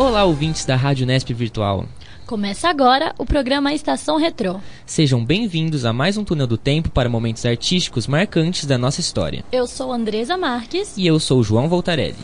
[0.00, 1.84] Olá, ouvintes da Rádio Nesp Virtual.
[2.24, 4.58] Começa agora o programa Estação Retrô.
[4.86, 9.44] Sejam bem-vindos a mais um túnel do tempo para momentos artísticos marcantes da nossa história.
[9.52, 10.96] Eu sou Andresa Marques.
[10.96, 12.16] E eu sou João Voltarelli.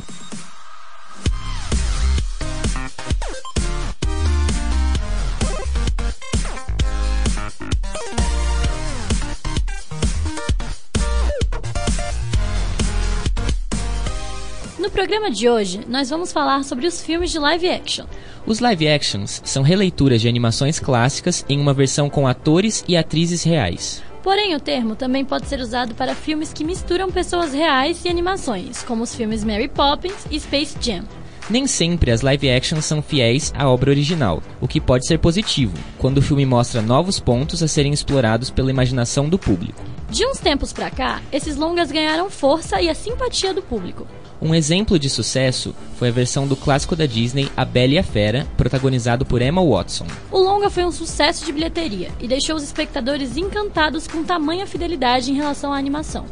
[14.96, 18.06] Programa de hoje, nós vamos falar sobre os filmes de live action.
[18.46, 23.42] Os live actions são releituras de animações clássicas em uma versão com atores e atrizes
[23.42, 24.02] reais.
[24.22, 28.82] Porém, o termo também pode ser usado para filmes que misturam pessoas reais e animações,
[28.84, 31.04] como os filmes Mary Poppins e Space Jam.
[31.50, 35.76] Nem sempre as live actions são fiéis à obra original, o que pode ser positivo,
[35.98, 39.84] quando o filme mostra novos pontos a serem explorados pela imaginação do público.
[40.08, 44.06] De uns tempos pra cá, esses longas ganharam força e a simpatia do público.
[44.40, 48.02] Um exemplo de sucesso foi a versão do clássico da Disney A Bela e a
[48.02, 50.06] Fera, protagonizado por Emma Watson.
[50.30, 55.30] O longa foi um sucesso de bilheteria e deixou os espectadores encantados com tamanha fidelidade
[55.30, 56.26] em relação à animação.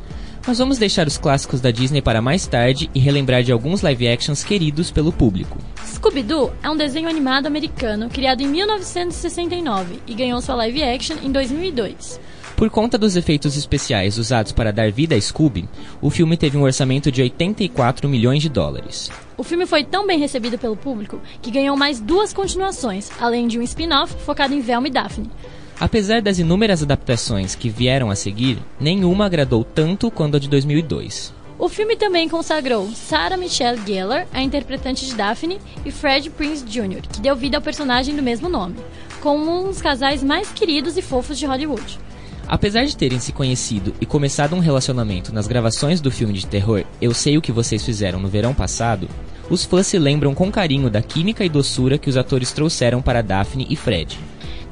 [0.47, 4.06] Mas vamos deixar os clássicos da Disney para mais tarde e relembrar de alguns live
[4.06, 5.56] actions queridos pelo público.
[5.87, 11.33] Scooby-Doo é um desenho animado americano criado em 1969 e ganhou sua live action em
[11.33, 12.20] 2002.
[12.56, 15.69] Por conta dos efeitos especiais usados para dar vida a Scooby,
[16.00, 19.11] o filme teve um orçamento de 84 milhões de dólares.
[19.37, 23.59] O filme foi tão bem recebido pelo público que ganhou mais duas continuações, além de
[23.59, 25.31] um spin-off focado em Velma e Daphne.
[25.78, 31.34] Apesar das inúmeras adaptações que vieram a seguir, nenhuma agradou tanto quanto a de 2002.
[31.58, 37.03] O filme também consagrou Sarah Michelle Gellar, a interpretante de Daphne, e Fred Prinze Jr.,
[37.11, 38.77] que deu vida ao personagem do mesmo nome,
[39.20, 41.98] como um dos casais mais queridos e fofos de Hollywood.
[42.47, 46.84] Apesar de terem se conhecido e começado um relacionamento nas gravações do filme de terror
[47.00, 49.09] Eu Sei O Que Vocês Fizeram no verão passado,
[49.48, 53.22] os fãs se lembram com carinho da química e doçura que os atores trouxeram para
[53.22, 54.19] Daphne e Fred.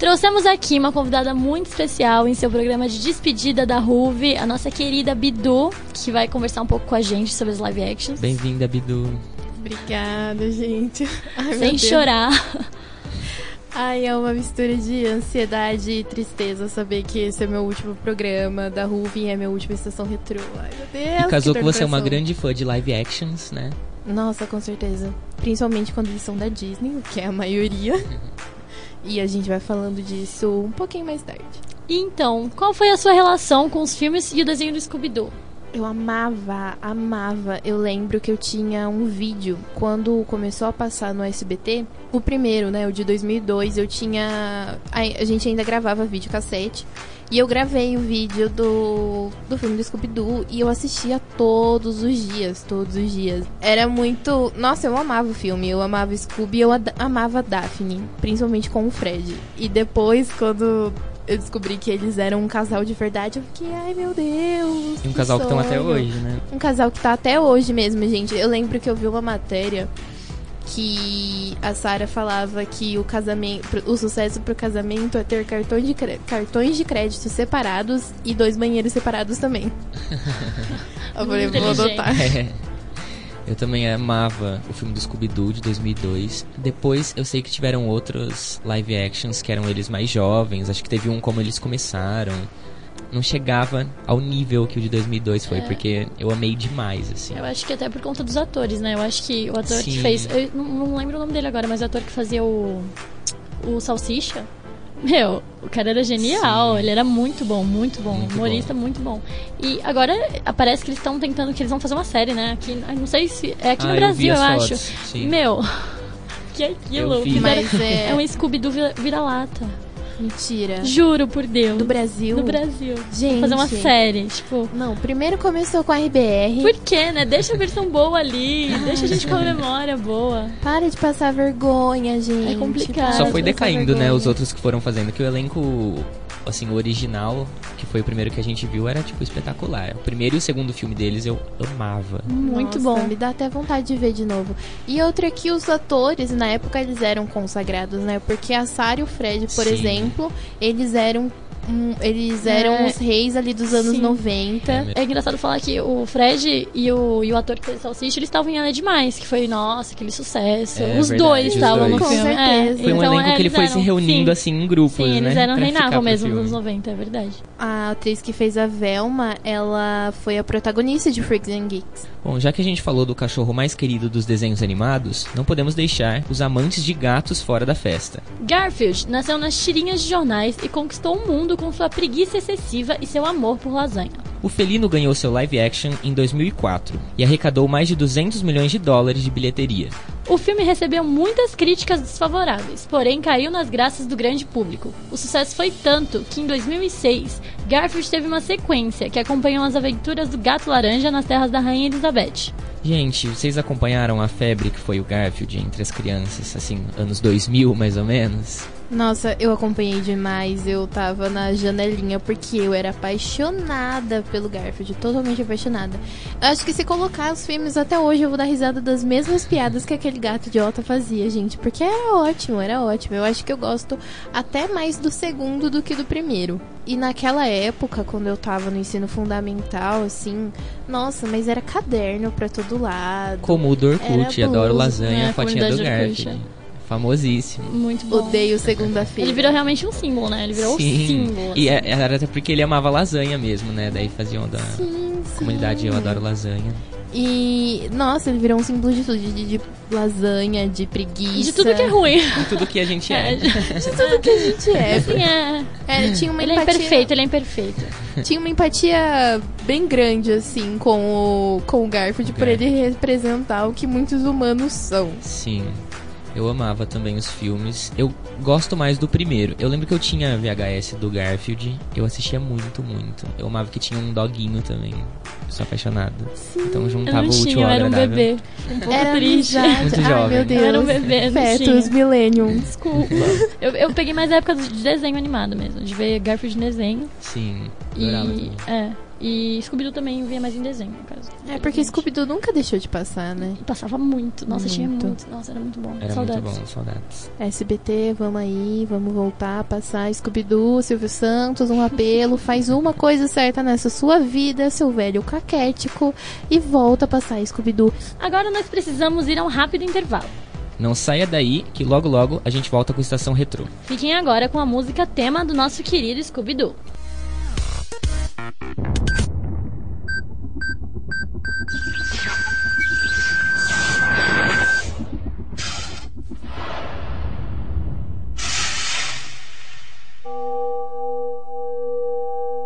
[0.03, 4.69] Trouxemos aqui uma convidada muito especial em seu programa de despedida da Ruve, a nossa
[4.69, 8.19] querida Bidu, que vai conversar um pouco com a gente sobre as live actions.
[8.19, 9.09] Bem-vinda, Bidu.
[9.61, 11.09] Obrigada, gente.
[11.39, 12.33] Ai, Sem chorar.
[13.73, 18.69] Ai, é uma mistura de ansiedade e tristeza saber que esse é meu último programa
[18.69, 20.41] da Ruve e é minha última estação retrô.
[20.59, 21.27] Ai, meu Deus.
[21.27, 23.71] E casou que com você é uma grande fã de live actions, né?
[24.05, 25.15] Nossa, com certeza.
[25.37, 28.05] Principalmente quando eles são da Disney, o que é a maioria.
[29.05, 31.45] e a gente vai falando disso um pouquinho mais tarde.
[31.89, 35.31] Então, qual foi a sua relação com os filmes e o desenho do Scooby-Doo?
[35.75, 37.59] Eu amava, amava.
[37.65, 41.87] Eu lembro que eu tinha um vídeo quando começou a passar no SBT.
[42.13, 44.79] O primeiro, né, o de 2002, eu tinha.
[44.93, 46.87] A, gente ainda gravava vídeo cassete.
[47.33, 52.29] E eu gravei o vídeo do, do filme do Scooby-Doo e eu assistia todos os
[52.29, 53.47] dias, todos os dias.
[53.59, 54.53] Era muito.
[54.55, 58.91] Nossa, eu amava o filme, eu amava Scooby, eu ad- amava Daphne, principalmente com o
[58.91, 59.35] Fred.
[59.57, 60.93] E depois, quando
[61.27, 65.01] eu descobri que eles eram um casal de verdade, eu fiquei, ai meu Deus.
[65.03, 66.39] E um casal que estão até sonho." hoje, né?
[66.53, 68.35] Um casal que tá até hoje mesmo, gente.
[68.37, 69.89] Eu lembro que eu vi uma matéria
[70.67, 75.95] que a Sarah falava que o casamento, o sucesso pro casamento é ter cartões de,
[76.27, 79.73] cartões de crédito separados e dois banheiros separados também.
[81.15, 82.21] eu falei, vou adotar.
[82.21, 82.49] É.
[83.47, 86.47] Eu também amava o filme do Scooby-Doo de 2002.
[86.59, 90.71] Depois eu sei que tiveram outros live actions que eram eles mais jovens.
[90.71, 92.35] Acho que teve um como eles começaram.
[93.13, 95.61] Não chegava ao nível que o de 2002 foi, É.
[95.61, 97.37] porque eu amei demais, assim.
[97.37, 98.95] Eu acho que até por conta dos atores, né?
[98.95, 100.01] Eu acho que o ator que Sim.
[100.01, 100.27] fez.
[100.31, 102.83] Eu não, não lembro o nome dele agora, mas o ator que fazia o.
[103.67, 104.45] O Salsicha.
[105.05, 106.79] Meu, o cara era genial, Sim.
[106.79, 109.21] ele era muito bom, muito bom, Muito humorista muito bom.
[109.61, 110.15] E agora
[110.57, 112.53] parece que eles estão tentando que eles vão fazer uma série, né?
[112.53, 114.77] Aqui, não sei se é aqui Ah, no eu Brasil, eu, as acho.
[114.77, 115.27] sim.
[115.29, 115.61] Meu,
[116.55, 117.15] que aquilo?
[117.15, 117.33] Eu vi.
[117.35, 119.67] Fizeram- Mas é- é um Scooby do vira- vira-lata.
[120.19, 120.85] Mentira.
[120.85, 121.79] Juro por Deus.
[121.79, 122.37] Do Brasil?
[122.37, 122.95] Do Brasil.
[123.13, 123.41] Gente.
[123.41, 124.69] Fazer uma série, tipo.
[124.75, 126.63] Não, primeiro começou com a RBR.
[126.63, 127.25] Por quê, né?
[127.25, 130.51] Deixa a versão boa ali, deixa a gente com a memória boa.
[130.63, 132.53] Para de passar vergonha, gente.
[132.53, 133.17] É complicado.
[133.17, 135.13] Só foi decaindo, né, os outros que foram fazendo.
[135.13, 135.95] Que o elenco,
[136.47, 137.47] assim, o original,
[137.83, 139.97] que foi o primeiro que a gente viu, era, tipo, espetacular.
[139.97, 141.37] O primeiro e o segundo filme deles eu
[141.73, 142.23] amava.
[142.29, 143.09] Muito Nossa, bom.
[143.09, 144.55] Me dá até vontade de ver de novo.
[144.87, 148.21] E outra que os atores, na época, eles eram consagrados, né?
[148.25, 149.73] Porque a Sarah e o Fred, por Sim.
[149.73, 151.31] exemplo, eles eram
[151.69, 152.87] um- eles eram É.
[152.87, 154.01] os reis ali dos anos Sim.
[154.03, 154.73] 90.
[154.73, 155.01] É.
[155.01, 158.29] É engraçado falar que o Fred e o, e o ator que fez Salsicha, eles
[158.29, 160.83] estavam em Ela é Demais, que foi, nossa, aquele sucesso.
[160.83, 162.15] É os verdade, dois estavam no filme.
[162.17, 162.41] certeza.
[162.41, 164.67] É, Foi um então, elenco é, que ele foi se eram- reunindo sim, assim em
[164.67, 165.43] grupos, Sim, eles né?
[165.43, 167.33] eram reinavam mesmo nos anos 90, é verdade.
[167.59, 172.07] A atriz que fez a Velma, ela foi a protagonista de Freaks and Geeks.
[172.25, 175.75] Bom, já que a gente falou do cachorro mais querido dos desenhos animados, não podemos
[175.75, 178.23] deixar os amantes de gatos fora da festa.
[178.43, 183.07] Garfield nasceu nas tirinhas de jornais e conquistou o mundo com sua preguiça excessiva e
[183.07, 184.11] seu amor por lasanha.
[184.43, 188.79] O felino ganhou seu live action em 2004 e arrecadou mais de 200 milhões de
[188.79, 189.89] dólares de bilheteria.
[190.29, 194.93] O filme recebeu muitas críticas desfavoráveis, porém caiu nas graças do grande público.
[195.11, 200.29] O sucesso foi tanto que em 2006, Garfield teve uma sequência que acompanhou as aventuras
[200.29, 202.53] do gato laranja nas terras da Rainha Elizabeth.
[202.83, 207.75] Gente, vocês acompanharam a febre que foi o Garfield entre as crianças, assim, anos 2000
[207.77, 208.67] mais ou menos?
[208.93, 210.67] Nossa, eu acompanhei demais.
[210.67, 215.99] Eu tava na janelinha porque eu era apaixonada pelo Garfield, totalmente apaixonada.
[216.41, 219.47] Eu acho que se colocar os filmes até hoje, eu vou dar risada das mesmas
[219.47, 221.57] piadas que aquele gato idiota fazia, gente.
[221.57, 223.17] Porque era ótimo, era ótimo.
[223.17, 223.99] Eu acho que eu gosto
[224.31, 226.61] até mais do segundo do que do primeiro.
[226.87, 230.53] E naquela época, quando eu tava no ensino fundamental, assim,
[230.87, 233.41] nossa, mas era caderno pra todo lado.
[233.41, 236.62] Como o do Orkut, adoro lasanha, né, a fotinha do Orkut, Garfield.
[236.93, 237.71] Famosíssimo.
[237.71, 238.17] Muito bom.
[238.29, 239.29] Odeio segunda-feira.
[239.31, 240.45] Ele virou realmente um símbolo, né?
[240.45, 241.05] Ele virou Sim.
[241.05, 241.53] um símbolo.
[241.57, 241.87] E assim.
[241.87, 243.91] é- era até porque ele amava lasanha mesmo, né?
[243.91, 245.37] Daí faziam da Sim, sim.
[245.39, 246.73] comunidade Eu Adoro Lasanha.
[247.15, 249.61] E, nossa, ele virou um símbolo de tudo, de, de
[249.91, 251.43] lasanha, de preguiça.
[251.45, 252.17] De tudo que é ruim.
[252.41, 253.33] E tudo que a gente é.
[253.33, 253.51] É, de-
[253.91, 254.95] tudo que a gente é.
[254.97, 255.65] assim, é.
[255.89, 257.85] É, tinha uma Ele é empatia, imperfeito, ele é imperfeito.
[258.23, 261.01] Tinha uma empatia bem grande, assim, com
[261.59, 262.65] o, com o Garfield, por Garfield.
[262.65, 265.11] ele representar o que muitos humanos são.
[265.21, 265.65] Sim.
[266.35, 267.93] Eu amava também os filmes.
[267.97, 268.13] Eu
[268.43, 269.55] gosto mais do primeiro.
[269.59, 271.79] Eu lembro que eu tinha VHS do Garfield.
[271.95, 273.27] Eu assistia muito, muito.
[273.39, 274.95] Eu amava que tinha um doguinho também.
[275.49, 276.15] Sou apaixonado.
[276.57, 278.17] Então Eu juntava não o útil tinha, eu ao era um agradável.
[278.17, 278.43] bebê.
[278.71, 279.59] Um pouco Era triste.
[279.59, 280.29] Muito Ai, jovem.
[280.39, 280.61] meu Deus.
[280.63, 281.91] Eu era um bebê, não Fetos, tinha.
[281.93, 282.59] Millennium.
[282.59, 283.15] Desculpa.
[283.61, 287.11] eu, eu peguei mais a época de desenho animado mesmo, de ver Garfield em desenho.
[287.21, 287.65] Sim.
[287.95, 288.53] Adorava E, também.
[288.67, 288.91] é,
[289.23, 291.31] e Scooby-Doo também via mais em desenho, no caso.
[291.49, 291.83] É, porque.
[291.85, 293.55] Scooby-Doo nunca deixou de passar, né?
[293.61, 294.47] E Passava muito.
[294.49, 295.07] Nossa, tinha Muito.
[295.07, 295.31] muito.
[295.31, 295.97] Nossa, era muito bom.
[296.01, 296.43] Era Saudades.
[296.43, 297.31] muito bom, saudades.
[297.39, 303.29] SBT, vamos aí, vamos voltar a passar Scooby-Doo, Silvio Santos, um apelo, faz uma coisa
[303.29, 306.13] certa nessa sua vida, seu velho caquético,
[306.51, 307.93] e volta a passar Scooby-Doo.
[308.19, 310.29] Agora nós precisamos ir a um rápido intervalo.
[310.79, 313.67] Não saia daí, que logo logo a gente volta com Estação Retrô.
[313.85, 316.75] Fiquem agora com a música tema do nosso querido Scooby-Doo.
[330.53, 330.55] う
[332.59, 332.62] ん。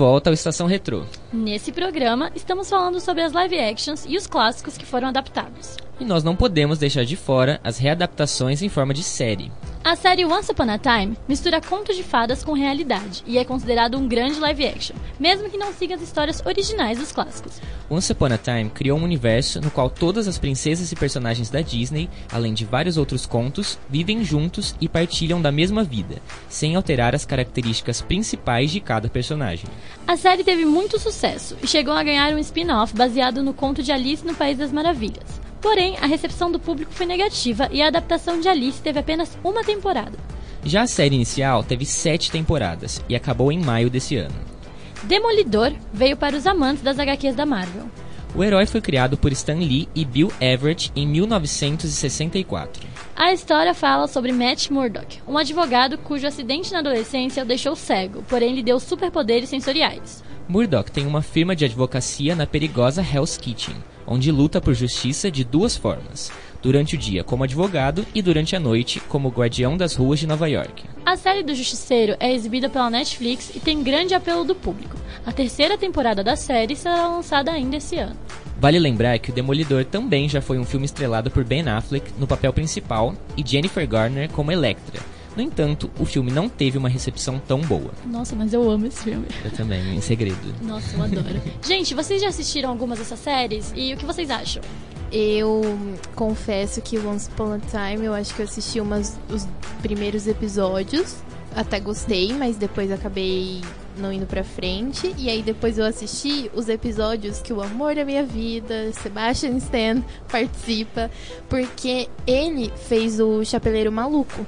[0.00, 1.02] Volta ao Estação Retrô.
[1.30, 5.76] Nesse programa, estamos falando sobre as live actions e os clássicos que foram adaptados.
[6.00, 9.52] E nós não podemos deixar de fora as readaptações em forma de série.
[9.82, 13.96] A série Once Upon a Time mistura contos de fadas com realidade e é considerado
[13.96, 17.62] um grande live action, mesmo que não siga as histórias originais dos clássicos.
[17.88, 21.62] Once Upon a Time criou um universo no qual todas as princesas e personagens da
[21.62, 27.14] Disney, além de vários outros contos, vivem juntos e partilham da mesma vida, sem alterar
[27.14, 29.64] as características principais de cada personagem.
[30.06, 33.90] A série teve muito sucesso e chegou a ganhar um spin-off baseado no conto de
[33.90, 35.40] Alice no País das Maravilhas.
[35.60, 39.62] Porém, a recepção do público foi negativa e a adaptação de Alice teve apenas uma
[39.62, 40.18] temporada.
[40.64, 44.34] Já a série inicial teve sete temporadas e acabou em maio desse ano.
[45.02, 47.88] Demolidor veio para os amantes das HQs da Marvel.
[48.34, 52.86] O herói foi criado por Stan Lee e Bill Everett em 1964.
[53.16, 58.22] A história fala sobre Matt Murdock, um advogado cujo acidente na adolescência o deixou cego,
[58.28, 60.22] porém lhe deu superpoderes sensoriais.
[60.48, 63.74] Murdoch tem uma firma de advocacia na perigosa Hell's Kitchen,
[64.10, 68.60] onde luta por justiça de duas formas: durante o dia como advogado e durante a
[68.60, 70.84] noite como guardião das ruas de Nova York.
[71.06, 74.96] A série do Justiceiro é exibida pela Netflix e tem grande apelo do público.
[75.24, 78.16] A terceira temporada da série será lançada ainda esse ano.
[78.58, 82.26] Vale lembrar que o Demolidor também já foi um filme estrelado por Ben Affleck no
[82.26, 85.00] papel principal e Jennifer Garner como Elektra.
[85.40, 87.92] No entanto, o filme não teve uma recepção tão boa.
[88.04, 89.26] Nossa, mas eu amo esse filme.
[89.42, 90.54] Eu também, em segredo.
[90.60, 91.40] Nossa, eu adoro.
[91.66, 93.72] Gente, vocês já assistiram algumas dessas séries?
[93.74, 94.62] E o que vocês acham?
[95.10, 95.62] Eu
[96.14, 99.48] confesso que Once Upon a Time eu acho que eu assisti umas, os
[99.80, 101.16] primeiros episódios.
[101.56, 103.62] Até gostei, mas depois acabei
[103.96, 105.14] não indo pra frente.
[105.16, 110.02] E aí depois eu assisti os episódios que o amor da minha vida, Sebastian Stan,
[110.30, 111.10] participa.
[111.48, 114.46] Porque ele fez o Chapeleiro Maluco.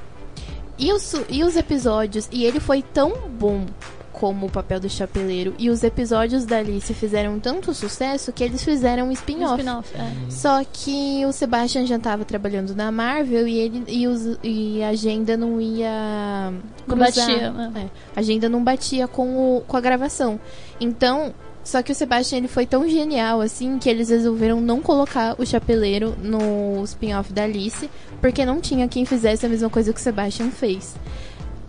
[0.79, 3.67] E os, e os episódios, e ele foi tão bom
[4.13, 8.63] como o papel do chapeleiro, e os episódios da Alice fizeram tanto sucesso que eles
[8.63, 9.59] fizeram um Um spin-off.
[9.61, 10.31] spin-off, é.
[10.31, 14.91] Só que o Sebastian já tava trabalhando na Marvel e ele e, os, e a
[14.91, 16.53] agenda não ia
[16.87, 17.73] Não batia, né?
[17.75, 17.81] É,
[18.15, 20.39] a agenda não batia com, o, com a gravação.
[20.81, 25.35] Então, só que o Sebastian ele foi tão genial assim que eles resolveram não colocar
[25.39, 27.89] o chapeleiro no spin-off da Alice,
[28.21, 30.95] porque não tinha quem fizesse a mesma coisa que o Sebastian fez.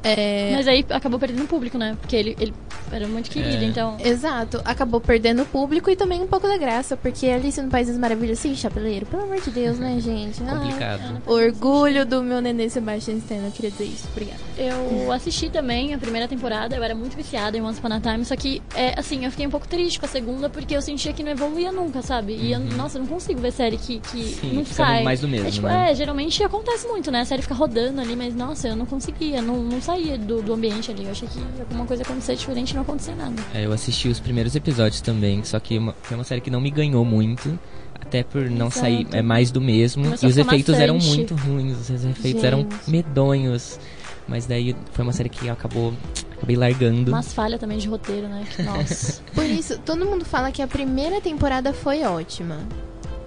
[0.04, 1.98] É, Mas aí acabou perdendo público, né?
[2.00, 2.54] Porque ele, ele
[2.92, 3.68] era muito querido, É.
[3.68, 3.98] então.
[4.04, 7.88] Exato, acabou perdendo o público e também um pouco da graça, porque Alice no País
[7.88, 10.42] das Maravilhas, sim, chapeleiro, pelo amor de Deus, né, gente?
[10.44, 11.22] Ai, Complicado.
[11.26, 14.08] Orgulho do meu nenê Sebastian Stan, eu queria dizer isso.
[14.12, 14.40] Obrigada.
[14.58, 18.26] Eu assisti também a primeira temporada, eu era muito viciada em Once Upon a Time,
[18.26, 21.14] só que, é, assim, eu fiquei um pouco triste com a segunda, porque eu sentia
[21.14, 22.34] que não evoluía nunca, sabe?
[22.34, 24.26] E, eu, nossa, eu não consigo ver série que, que Uhum.
[24.50, 25.04] Sim, não fica sai.
[25.04, 25.92] mais do mesmo, é, tipo, né?
[25.92, 27.22] é, geralmente acontece muito, né?
[27.22, 30.54] A série fica rodando ali, mas, nossa, eu não conseguia, não, não saía do, do
[30.54, 31.06] ambiente ali.
[31.06, 33.42] Eu achei que alguma coisa acontecia diferente e não acontecia nada.
[33.54, 36.60] É, eu assisti os primeiros episódios também, só que uma- foi uma série que não
[36.62, 37.58] me ganhou muito.
[38.00, 38.80] Até por não Exato.
[38.82, 40.04] sair é mais do mesmo.
[40.04, 42.46] Começou e os efeitos eram muito ruins, os efeitos Gente.
[42.46, 43.80] eram medonhos.
[44.28, 45.94] Mas daí foi uma série que acabou.
[46.38, 47.12] Acabei largando.
[47.12, 48.46] Mas falha também de roteiro, né?
[48.60, 49.22] Nossa.
[49.34, 52.58] Por isso, todo mundo fala que a primeira temporada foi ótima.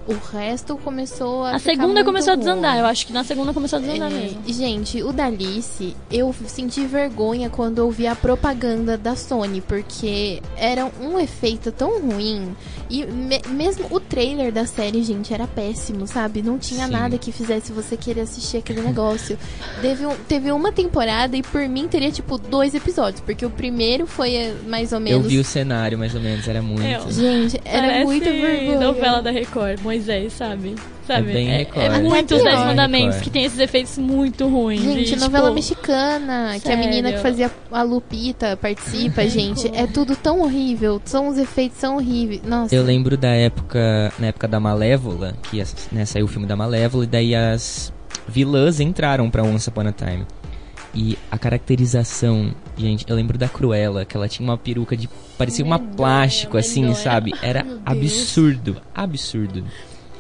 [0.08, 2.80] O resto começou a A ficar segunda muito começou a desandar, ruim.
[2.80, 4.40] eu acho que na segunda começou a desandar É, mesmo.
[4.46, 10.40] Gente, o da Alice, eu senti vergonha quando eu vi a propaganda da Sony, porque
[10.56, 12.54] era um efeito tão ruim.
[12.88, 16.40] E me- mesmo o trailer da série, gente, era péssimo, sabe?
[16.40, 16.92] Não tinha Sim.
[16.92, 19.36] nada que fizesse você querer assistir aquele negócio.
[19.82, 24.06] teve, um- teve uma temporada e por mim teria, tipo, dois episódios, porque o primeiro
[24.06, 25.26] foi eh, mais ou Eu menos.
[25.26, 26.82] vi o cenário, mais ou menos, era muito.
[26.86, 28.78] Eu- Gente, era Parece muito vergonha.
[28.78, 30.74] novela da Record, Moisés, sabe?
[31.06, 31.30] Sabe?
[31.30, 31.84] É bem Record.
[31.84, 32.66] É, os Dez pior.
[32.66, 34.82] Mandamentos, que tem esses efeitos muito ruins.
[34.82, 37.22] Gente, de, novela tipo, mexicana, que a menina que sério.
[37.22, 39.68] fazia a Lupita participa, gente.
[39.74, 41.00] É tudo tão horrível.
[41.04, 42.42] São os efeitos são horríveis.
[42.42, 42.74] Nossa.
[42.74, 47.04] Eu lembro da época, na época da Malévola, que né, saiu o filme da Malévola,
[47.04, 47.92] e daí as
[48.28, 50.26] vilãs entraram pra Once Upon a Time.
[50.94, 55.08] E a caracterização, gente, eu lembro da Cruella, que ela tinha uma peruca de.
[55.38, 56.96] parecia uma plástico, assim, medonha.
[56.96, 57.32] sabe?
[57.42, 59.64] Era absurdo, absurdo.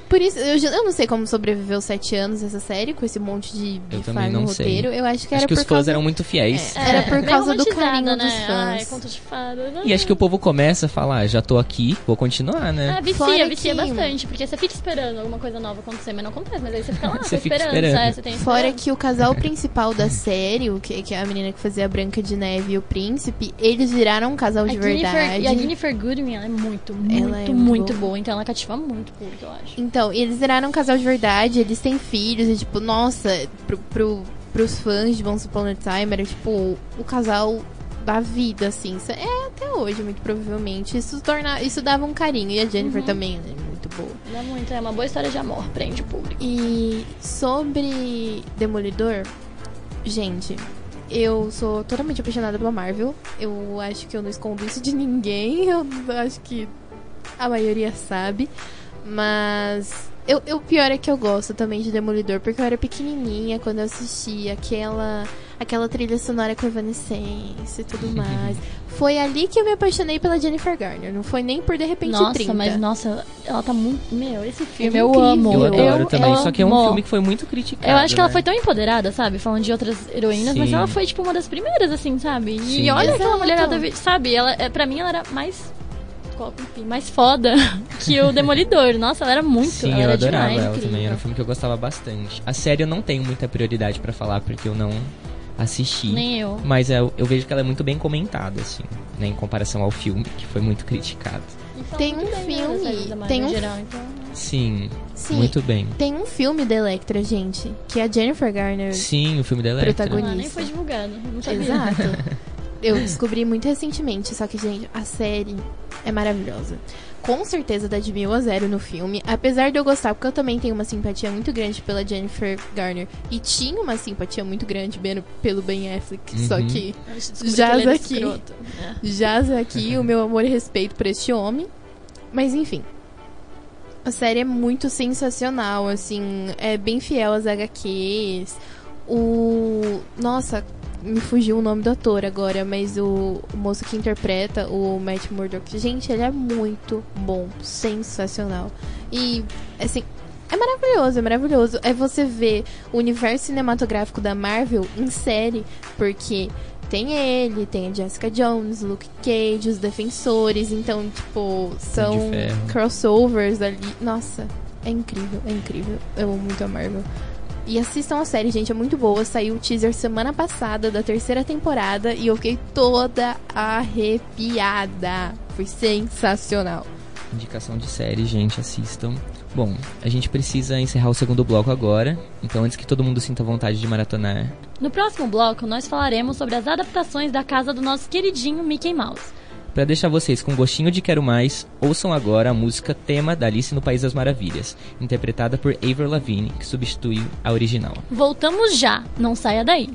[0.08, 3.52] Por isso, eu, eu não sei como sobreviveu sete anos essa série, com esse monte
[3.52, 4.66] de, Eu de também falha no não sei.
[4.66, 4.88] roteiro.
[4.94, 5.90] Eu acho que era Acho que por os fãs causa...
[5.90, 6.74] eram muito fiéis.
[6.76, 6.88] É.
[6.90, 8.16] Era por meio causa do carinho né?
[8.16, 8.48] dos fãs.
[8.80, 9.72] Ai, conto de fada.
[9.84, 12.96] E acho que o povo começa a falar, ah, já tô aqui, vou continuar, né?
[12.98, 16.22] É, vicia, Fora vicia que- bastante, porque você fica esperando alguma coisa nova acontecer, mas
[16.22, 18.00] não acontece, mas aí você fica lá, Você fica esperando, esperando.
[18.00, 18.14] sabe?
[18.14, 21.52] Você tem Fora que o casal principal da série, o que, que é a menina
[21.52, 24.74] que fazia a Branca de Neve e o Príncipe, eles viraram um casal A de
[24.80, 25.42] Jennifer- verdade.
[25.42, 28.00] e a Jennifer Goodwin, ela é muito, muito, Ela é muito, muito boa.
[28.00, 28.18] boa.
[28.18, 29.80] Então ela cativa muito o público, eu acho.
[29.80, 33.78] Então, e eles viraram um casal de verdade, eles têm filhos, e tipo, nossa, pro,
[33.78, 34.22] pro,
[34.52, 37.60] pros fãs de Once Upon a Time, era tipo o casal
[38.04, 38.96] da vida, assim.
[39.08, 40.96] É até hoje, muito provavelmente.
[40.96, 42.52] Isso torna, isso dava um carinho.
[42.52, 44.12] E a Jennifer também é muito boa.
[44.32, 46.40] Não é muito, é uma boa história de amor, prende o público.
[46.40, 49.24] E sobre Demolidor,
[50.04, 50.56] gente,
[51.10, 53.12] eu sou totalmente apaixonada pela Marvel.
[53.40, 55.66] Eu acho que eu não escondo isso de ninguém.
[55.68, 55.84] Eu
[56.24, 56.68] acho que
[57.38, 58.48] a maioria sabe.
[59.06, 62.76] Mas eu, eu- o pior é que eu gosto também de Demolidor, porque eu era
[62.76, 65.24] pequenininha quando eu assistia aquela
[65.58, 68.56] aquela trilha sonora com Evanescence e tudo mais.
[68.98, 71.12] Foi ali que eu me apaixonei pela Jennifer Garner.
[71.12, 72.54] Não foi nem por de repente Nossa, 30.
[72.54, 74.00] mas nossa, ela tá muito.
[74.14, 75.30] Meu, esse filme É eu incrível.
[75.32, 75.52] amo.
[75.52, 77.92] Eu adoro eu também, só que é um filme que foi muito criticado.
[77.92, 78.32] Eu acho que ela né?
[78.32, 79.38] foi tão empoderada, sabe?
[79.38, 80.76] Falando de outras heroínas, mas Sim.
[80.76, 82.58] ela foi, tipo, uma das primeiras, assim, sabe?
[82.58, 82.84] Sim.
[82.84, 83.38] E olha aquela Exato.
[83.38, 84.34] mulher, ela teve, sabe?
[84.34, 85.70] Ela, é, pra mim, ela era mais.
[86.36, 87.54] Qual- Enfim, mais foda
[88.00, 88.94] que o Demolidor.
[88.98, 89.70] Nossa, ela era muito.
[89.70, 90.90] Sim, ela eu era adorava demais, ela incrível.
[90.90, 91.06] também.
[91.06, 92.42] Era um filme que eu gostava bastante.
[92.46, 94.90] A série eu não tenho muita prioridade pra falar, porque eu não
[95.58, 96.08] assisti.
[96.08, 96.60] Nem eu.
[96.64, 98.82] Mas eu, eu vejo que ela é muito bem comentada, assim,
[99.18, 101.42] né, em comparação ao filme, que foi muito criticado.
[101.78, 104.00] E fala Tem um filme, tem em um- geral, então...
[104.34, 105.36] Sim, Sim.
[105.36, 105.86] muito bem.
[105.96, 109.94] Tem um filme da Electra, gente, que a Jennifer Garner Sim, o filme da Electra.
[109.94, 110.32] Protagonista.
[110.32, 111.12] Ah, nem foi divulgado.
[111.32, 111.60] Não sabia.
[111.62, 112.02] Exato.
[112.86, 115.56] Eu descobri muito recentemente, só que, gente, a série
[116.04, 116.78] é maravilhosa.
[117.22, 119.20] Com certeza dá de mil a zero no filme.
[119.26, 123.08] Apesar de eu gostar, porque eu também tenho uma simpatia muito grande pela Jennifer Garner.
[123.30, 125.00] E tinha uma simpatia muito grande
[125.42, 126.38] pelo Ben Affleck.
[126.46, 126.66] Só Uhum.
[126.68, 128.14] que gente descobriu Jaz que aqui.
[128.14, 128.52] escroto.
[128.80, 128.94] É.
[129.02, 131.66] jaz aqui o meu amor e respeito por este homem.
[132.32, 132.84] Mas enfim.
[134.04, 138.56] A série é muito sensacional, assim, é bem fiel às HQs.
[139.08, 140.00] O.
[140.16, 140.64] Nossa,
[141.06, 145.30] me fugiu o nome do ator agora, mas o, o moço que interpreta o Matt
[145.30, 148.70] Murdock, gente, ele é muito bom, sensacional.
[149.12, 149.44] E,
[149.78, 150.02] assim,
[150.50, 151.80] é maravilhoso, é maravilhoso.
[151.82, 155.64] É você ver o universo cinematográfico da Marvel em série,
[155.96, 156.48] porque
[156.90, 162.30] tem ele, tem a Jessica Jones, Luke Cage, os Defensores, então, tipo, são
[162.68, 163.78] crossovers ali.
[164.00, 164.46] Nossa,
[164.84, 165.98] é incrível, é incrível.
[166.16, 167.02] Eu amo muito a Marvel.
[167.66, 169.24] E assistam a série, gente, é muito boa.
[169.24, 175.34] Saiu o teaser semana passada da terceira temporada e eu fiquei toda arrepiada.
[175.56, 176.86] Foi sensacional.
[177.32, 179.14] Indicação de série, gente, assistam.
[179.52, 182.16] Bom, a gente precisa encerrar o segundo bloco agora.
[182.42, 184.46] Então, antes que todo mundo sinta vontade de maratonar,
[184.80, 189.32] No próximo bloco, nós falaremos sobre as adaptações da casa do nosso queridinho Mickey Mouse.
[189.76, 193.74] Pra deixar vocês com gostinho de quero mais, ouçam agora a música tema da Alice
[193.74, 197.92] no País das Maravilhas, interpretada por Avril Lavigne, que substitui a original.
[198.10, 199.90] Voltamos já, não saia daí.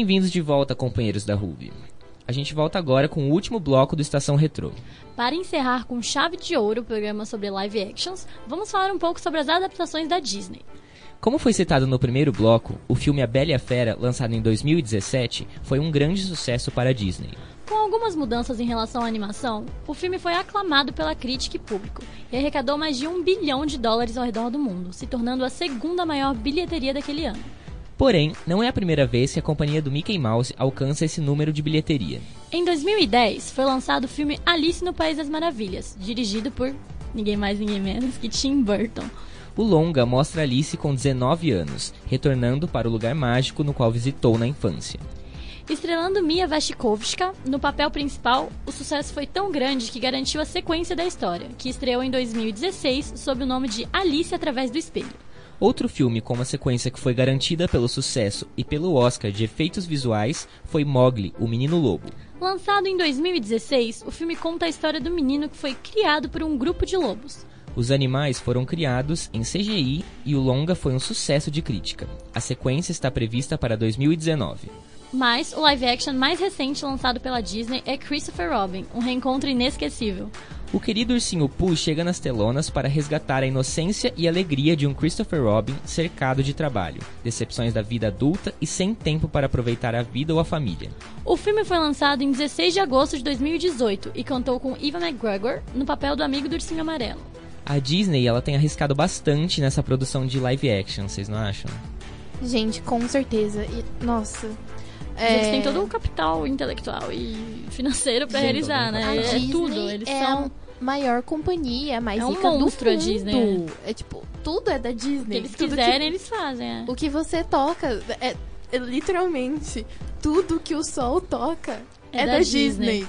[0.00, 1.70] Bem-vindos de volta, companheiros da Ruby.
[2.26, 4.72] A gente volta agora com o último bloco do Estação Retrô.
[5.14, 9.20] Para encerrar com chave de ouro o programa sobre live actions, vamos falar um pouco
[9.20, 10.62] sobre as adaptações da Disney.
[11.20, 14.40] Como foi citado no primeiro bloco, o filme A Bela e a Fera, lançado em
[14.40, 17.32] 2017, foi um grande sucesso para a Disney.
[17.68, 22.02] Com algumas mudanças em relação à animação, o filme foi aclamado pela crítica e público
[22.32, 25.50] e arrecadou mais de um bilhão de dólares ao redor do mundo, se tornando a
[25.50, 27.59] segunda maior bilheteria daquele ano.
[28.00, 31.52] Porém, não é a primeira vez que a companhia do Mickey Mouse alcança esse número
[31.52, 32.18] de bilheteria.
[32.50, 36.74] Em 2010, foi lançado o filme Alice no País das Maravilhas, dirigido por
[37.14, 39.04] ninguém mais ninguém menos que Tim Burton.
[39.54, 44.38] O longa mostra Alice com 19 anos, retornando para o lugar mágico no qual visitou
[44.38, 44.98] na infância.
[45.68, 50.96] Estrelando Mia Wasikowska, no papel principal, o sucesso foi tão grande que garantiu a sequência
[50.96, 55.29] da história, que estreou em 2016 sob o nome de Alice através do espelho.
[55.60, 59.84] Outro filme com uma sequência que foi garantida pelo sucesso e pelo Oscar de efeitos
[59.84, 62.08] visuais foi Mowgli, o Menino Lobo.
[62.40, 66.56] Lançado em 2016, o filme conta a história do menino que foi criado por um
[66.56, 67.44] grupo de lobos.
[67.76, 72.08] Os animais foram criados em CGI e o longa foi um sucesso de crítica.
[72.34, 74.70] A sequência está prevista para 2019.
[75.12, 80.30] Mas o live action mais recente lançado pela Disney é Christopher Robin, um reencontro inesquecível.
[80.72, 84.94] O querido ursinho Pooh chega nas telonas para resgatar a inocência e alegria de um
[84.94, 90.02] Christopher Robin cercado de trabalho, decepções da vida adulta e sem tempo para aproveitar a
[90.02, 90.90] vida ou a família.
[91.24, 95.60] O filme foi lançado em 16 de agosto de 2018 e contou com Ivan McGregor
[95.74, 97.20] no papel do amigo do ursinho amarelo.
[97.66, 101.70] A Disney ela tem arriscado bastante nessa produção de live action, vocês não acham?
[102.42, 103.64] Gente, com certeza.
[103.64, 104.48] E, nossa.
[105.20, 109.04] Eles é, têm todo o capital intelectual e financeiro pra Gente, realizar, né?
[109.04, 109.90] A É Disney tudo.
[109.90, 110.44] Eles é são.
[110.80, 113.04] a maior companhia, a mais É um rica monstro do a mundo.
[113.04, 115.36] Disney, É tipo, tudo é da O que Disney.
[115.36, 116.68] eles Tudo quiserem, eles fazem.
[116.68, 116.84] É.
[116.88, 118.34] O que você toca é,
[118.72, 119.86] é literalmente
[120.22, 121.80] tudo que o sol toca
[122.12, 123.00] É é, da da, Disney.
[123.00, 123.08] Disney.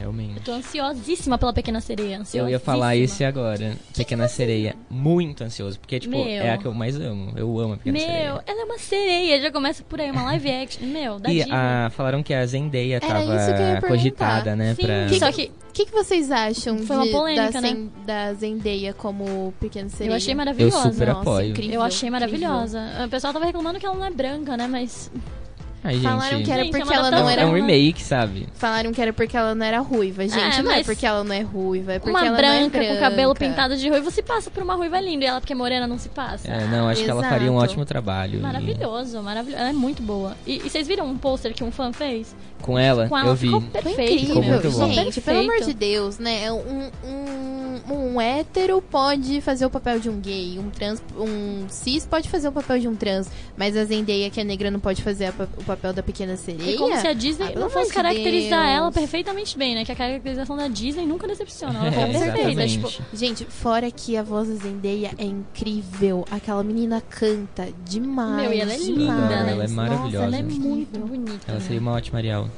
[0.00, 0.40] Realmente.
[0.40, 2.22] Tô ansiosíssima pela Pequena Sereia.
[2.32, 4.74] Eu ia falar esse agora, Pequena Sereia.
[4.88, 6.24] Muito ansioso, porque, tipo, Meu.
[6.42, 7.32] é a que eu mais amo.
[7.36, 8.42] Eu amo a Pequena Meu, Sereia.
[8.46, 9.40] ela é uma sereia.
[9.42, 10.86] Já começa por aí, uma live action.
[10.86, 14.74] Meu, da E a, falaram que a Zendaya Era tava isso que eu cogitada, né?
[14.74, 15.08] Sim, pra...
[15.18, 17.88] só que O que, que vocês acham Foi uma de- polêmica, da, né?
[18.06, 20.12] Da Zendaya como pequena sereia?
[20.12, 20.88] eu achei maravilhosa.
[20.88, 21.50] Eu super Nossa, apoio.
[21.50, 22.12] incrível, Eu achei incrível.
[22.48, 23.04] maravilhosa.
[23.04, 24.66] O pessoal tava reclamando que ela não é branca, né?
[24.66, 25.10] Mas
[25.82, 28.02] Ai, gente, Falaram que era Gente, porque é ela não adaptação, é era um remake,
[28.02, 28.46] sabe?
[28.54, 30.22] Falaram que era porque ela não era ruiva.
[30.28, 32.64] Gente, É, não é porque ela não é ruiva, é porque uma ela branca, não
[32.64, 35.24] é branca com cabelo pintado de ruivo se passa por uma ruiva linda.
[35.24, 36.46] E ela, porque é morena, não se passa.
[36.46, 37.64] É, não, acho que ela faria um Exato.
[37.70, 38.38] ótimo trabalho.
[38.38, 39.58] e- Maravilhoso, maravilhoso.
[39.60, 40.36] Ela é muito boa.
[40.46, 42.34] E, e vocês viram um pôster que um fã fez?
[42.62, 43.60] Com ela, Com ela eu vi.
[43.60, 44.00] perfeito.
[44.00, 44.86] incrível, Ficou muito bom.
[44.92, 45.20] gente.
[45.20, 45.22] Perfeito.
[45.24, 46.52] Pelo amor de Deus, né?
[46.52, 52.06] Um, um, um hétero pode fazer o papel de um gay, um trans, um cis
[52.06, 55.02] pode fazer o papel de um trans, mas a Zendaya, que é negra, não pode
[55.02, 56.74] fazer a o papel da pequena sereia.
[56.74, 58.76] É como se a Disney Ah, não fosse caracterizar Deus.
[58.76, 59.84] ela perfeitamente bem, né?
[59.84, 61.78] Que a caracterização da Disney nunca decepciona.
[61.86, 62.66] Ela É, tá perfeita.
[62.66, 66.24] Tipo, Gente, fora que a voz da Zendaya é incrível.
[66.30, 68.42] Aquela menina canta demais.
[68.42, 68.98] Meu, e ela é demais.
[68.98, 69.52] linda, né?
[69.52, 70.26] Ela é maravilhosa.
[70.26, 71.40] Nossa, ela é muito bonita.
[71.48, 71.64] Ela né?
[71.64, 72.49] seria uma ótima Ariel.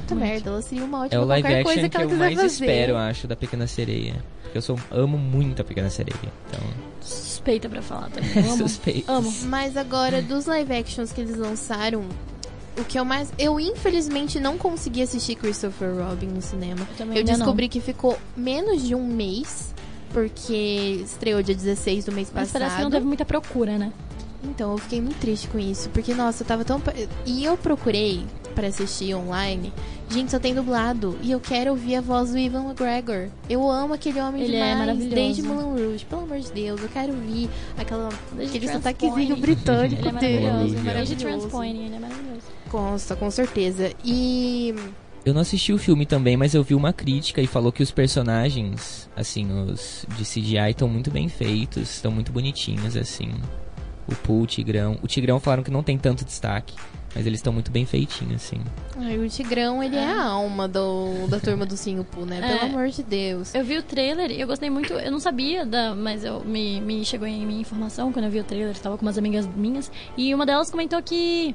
[0.00, 0.28] Puta Muito.
[0.30, 2.08] merda, ela seria uma É ótima o live qualquer action coisa que, que, ela eu
[2.10, 2.64] quiser mais fazer.
[2.64, 4.24] espero, eu acho, da Pequena Sereia.
[4.42, 6.32] Porque eu sou, amo muito a Pequena Sereia.
[6.48, 6.60] Então,
[7.00, 8.30] Suspeita pra falar também.
[8.44, 8.56] Eu amo.
[8.68, 9.10] suspeito.
[9.12, 9.32] Amo.
[9.44, 12.04] Mas agora, dos live actions que eles lançaram,
[12.78, 13.30] o que eu mais.
[13.38, 16.80] Eu infelizmente não consegui assistir Christopher Robin no cinema.
[16.90, 17.38] Eu também Eu ainda não.
[17.40, 19.74] descobri que ficou menos de um mês,
[20.12, 22.60] porque estreou dia 16 do mês Mas passado.
[22.62, 23.92] parece que não teve muita procura, né?
[24.44, 26.80] Então, eu fiquei muito triste com isso, porque, nossa, eu tava tão.
[27.24, 29.72] E eu procurei pra assistir online.
[30.10, 31.18] Gente, só tem dublado.
[31.22, 33.28] E eu quero ouvir a voz do Ivan McGregor.
[33.48, 34.78] Eu amo aquele homem Ele é demais.
[34.78, 35.14] maravilhoso.
[35.14, 36.04] Desde Moulin Rouge.
[36.04, 40.40] Pelo amor de Deus, eu quero ouvir aquela, Desde aquele sotaquezinho britânico Ele é dele.
[40.46, 40.60] maravilhoso.
[40.76, 40.92] Olivia.
[40.94, 41.38] Desde Maravilhoso.
[41.48, 42.42] Transpoint, ele é maravilhoso.
[42.70, 43.92] Consta, com certeza.
[44.04, 44.74] E.
[45.24, 47.90] Eu não assisti o filme também, mas eu vi uma crítica e falou que os
[47.90, 53.30] personagens, assim, os de CGI estão muito bem feitos, estão muito bonitinhos, assim.
[54.08, 54.98] O Pooh, o Tigrão.
[55.02, 56.74] O Tigrão falaram que não tem tanto destaque,
[57.14, 58.60] mas eles estão muito bem feitinhos, assim.
[58.98, 62.40] Ai, o Tigrão, ele é, a alma do, da turma do Singapu, né?
[62.40, 62.64] Pelo É.
[62.64, 63.54] amor de Deus.
[63.54, 64.92] Eu vi o trailer e eu gostei muito.
[64.92, 68.40] Eu não sabia, da, mas eu, me, me chegou em minha informação quando eu vi
[68.40, 68.70] o trailer.
[68.72, 69.90] Estava com umas amigas minhas.
[70.16, 71.54] E uma delas comentou que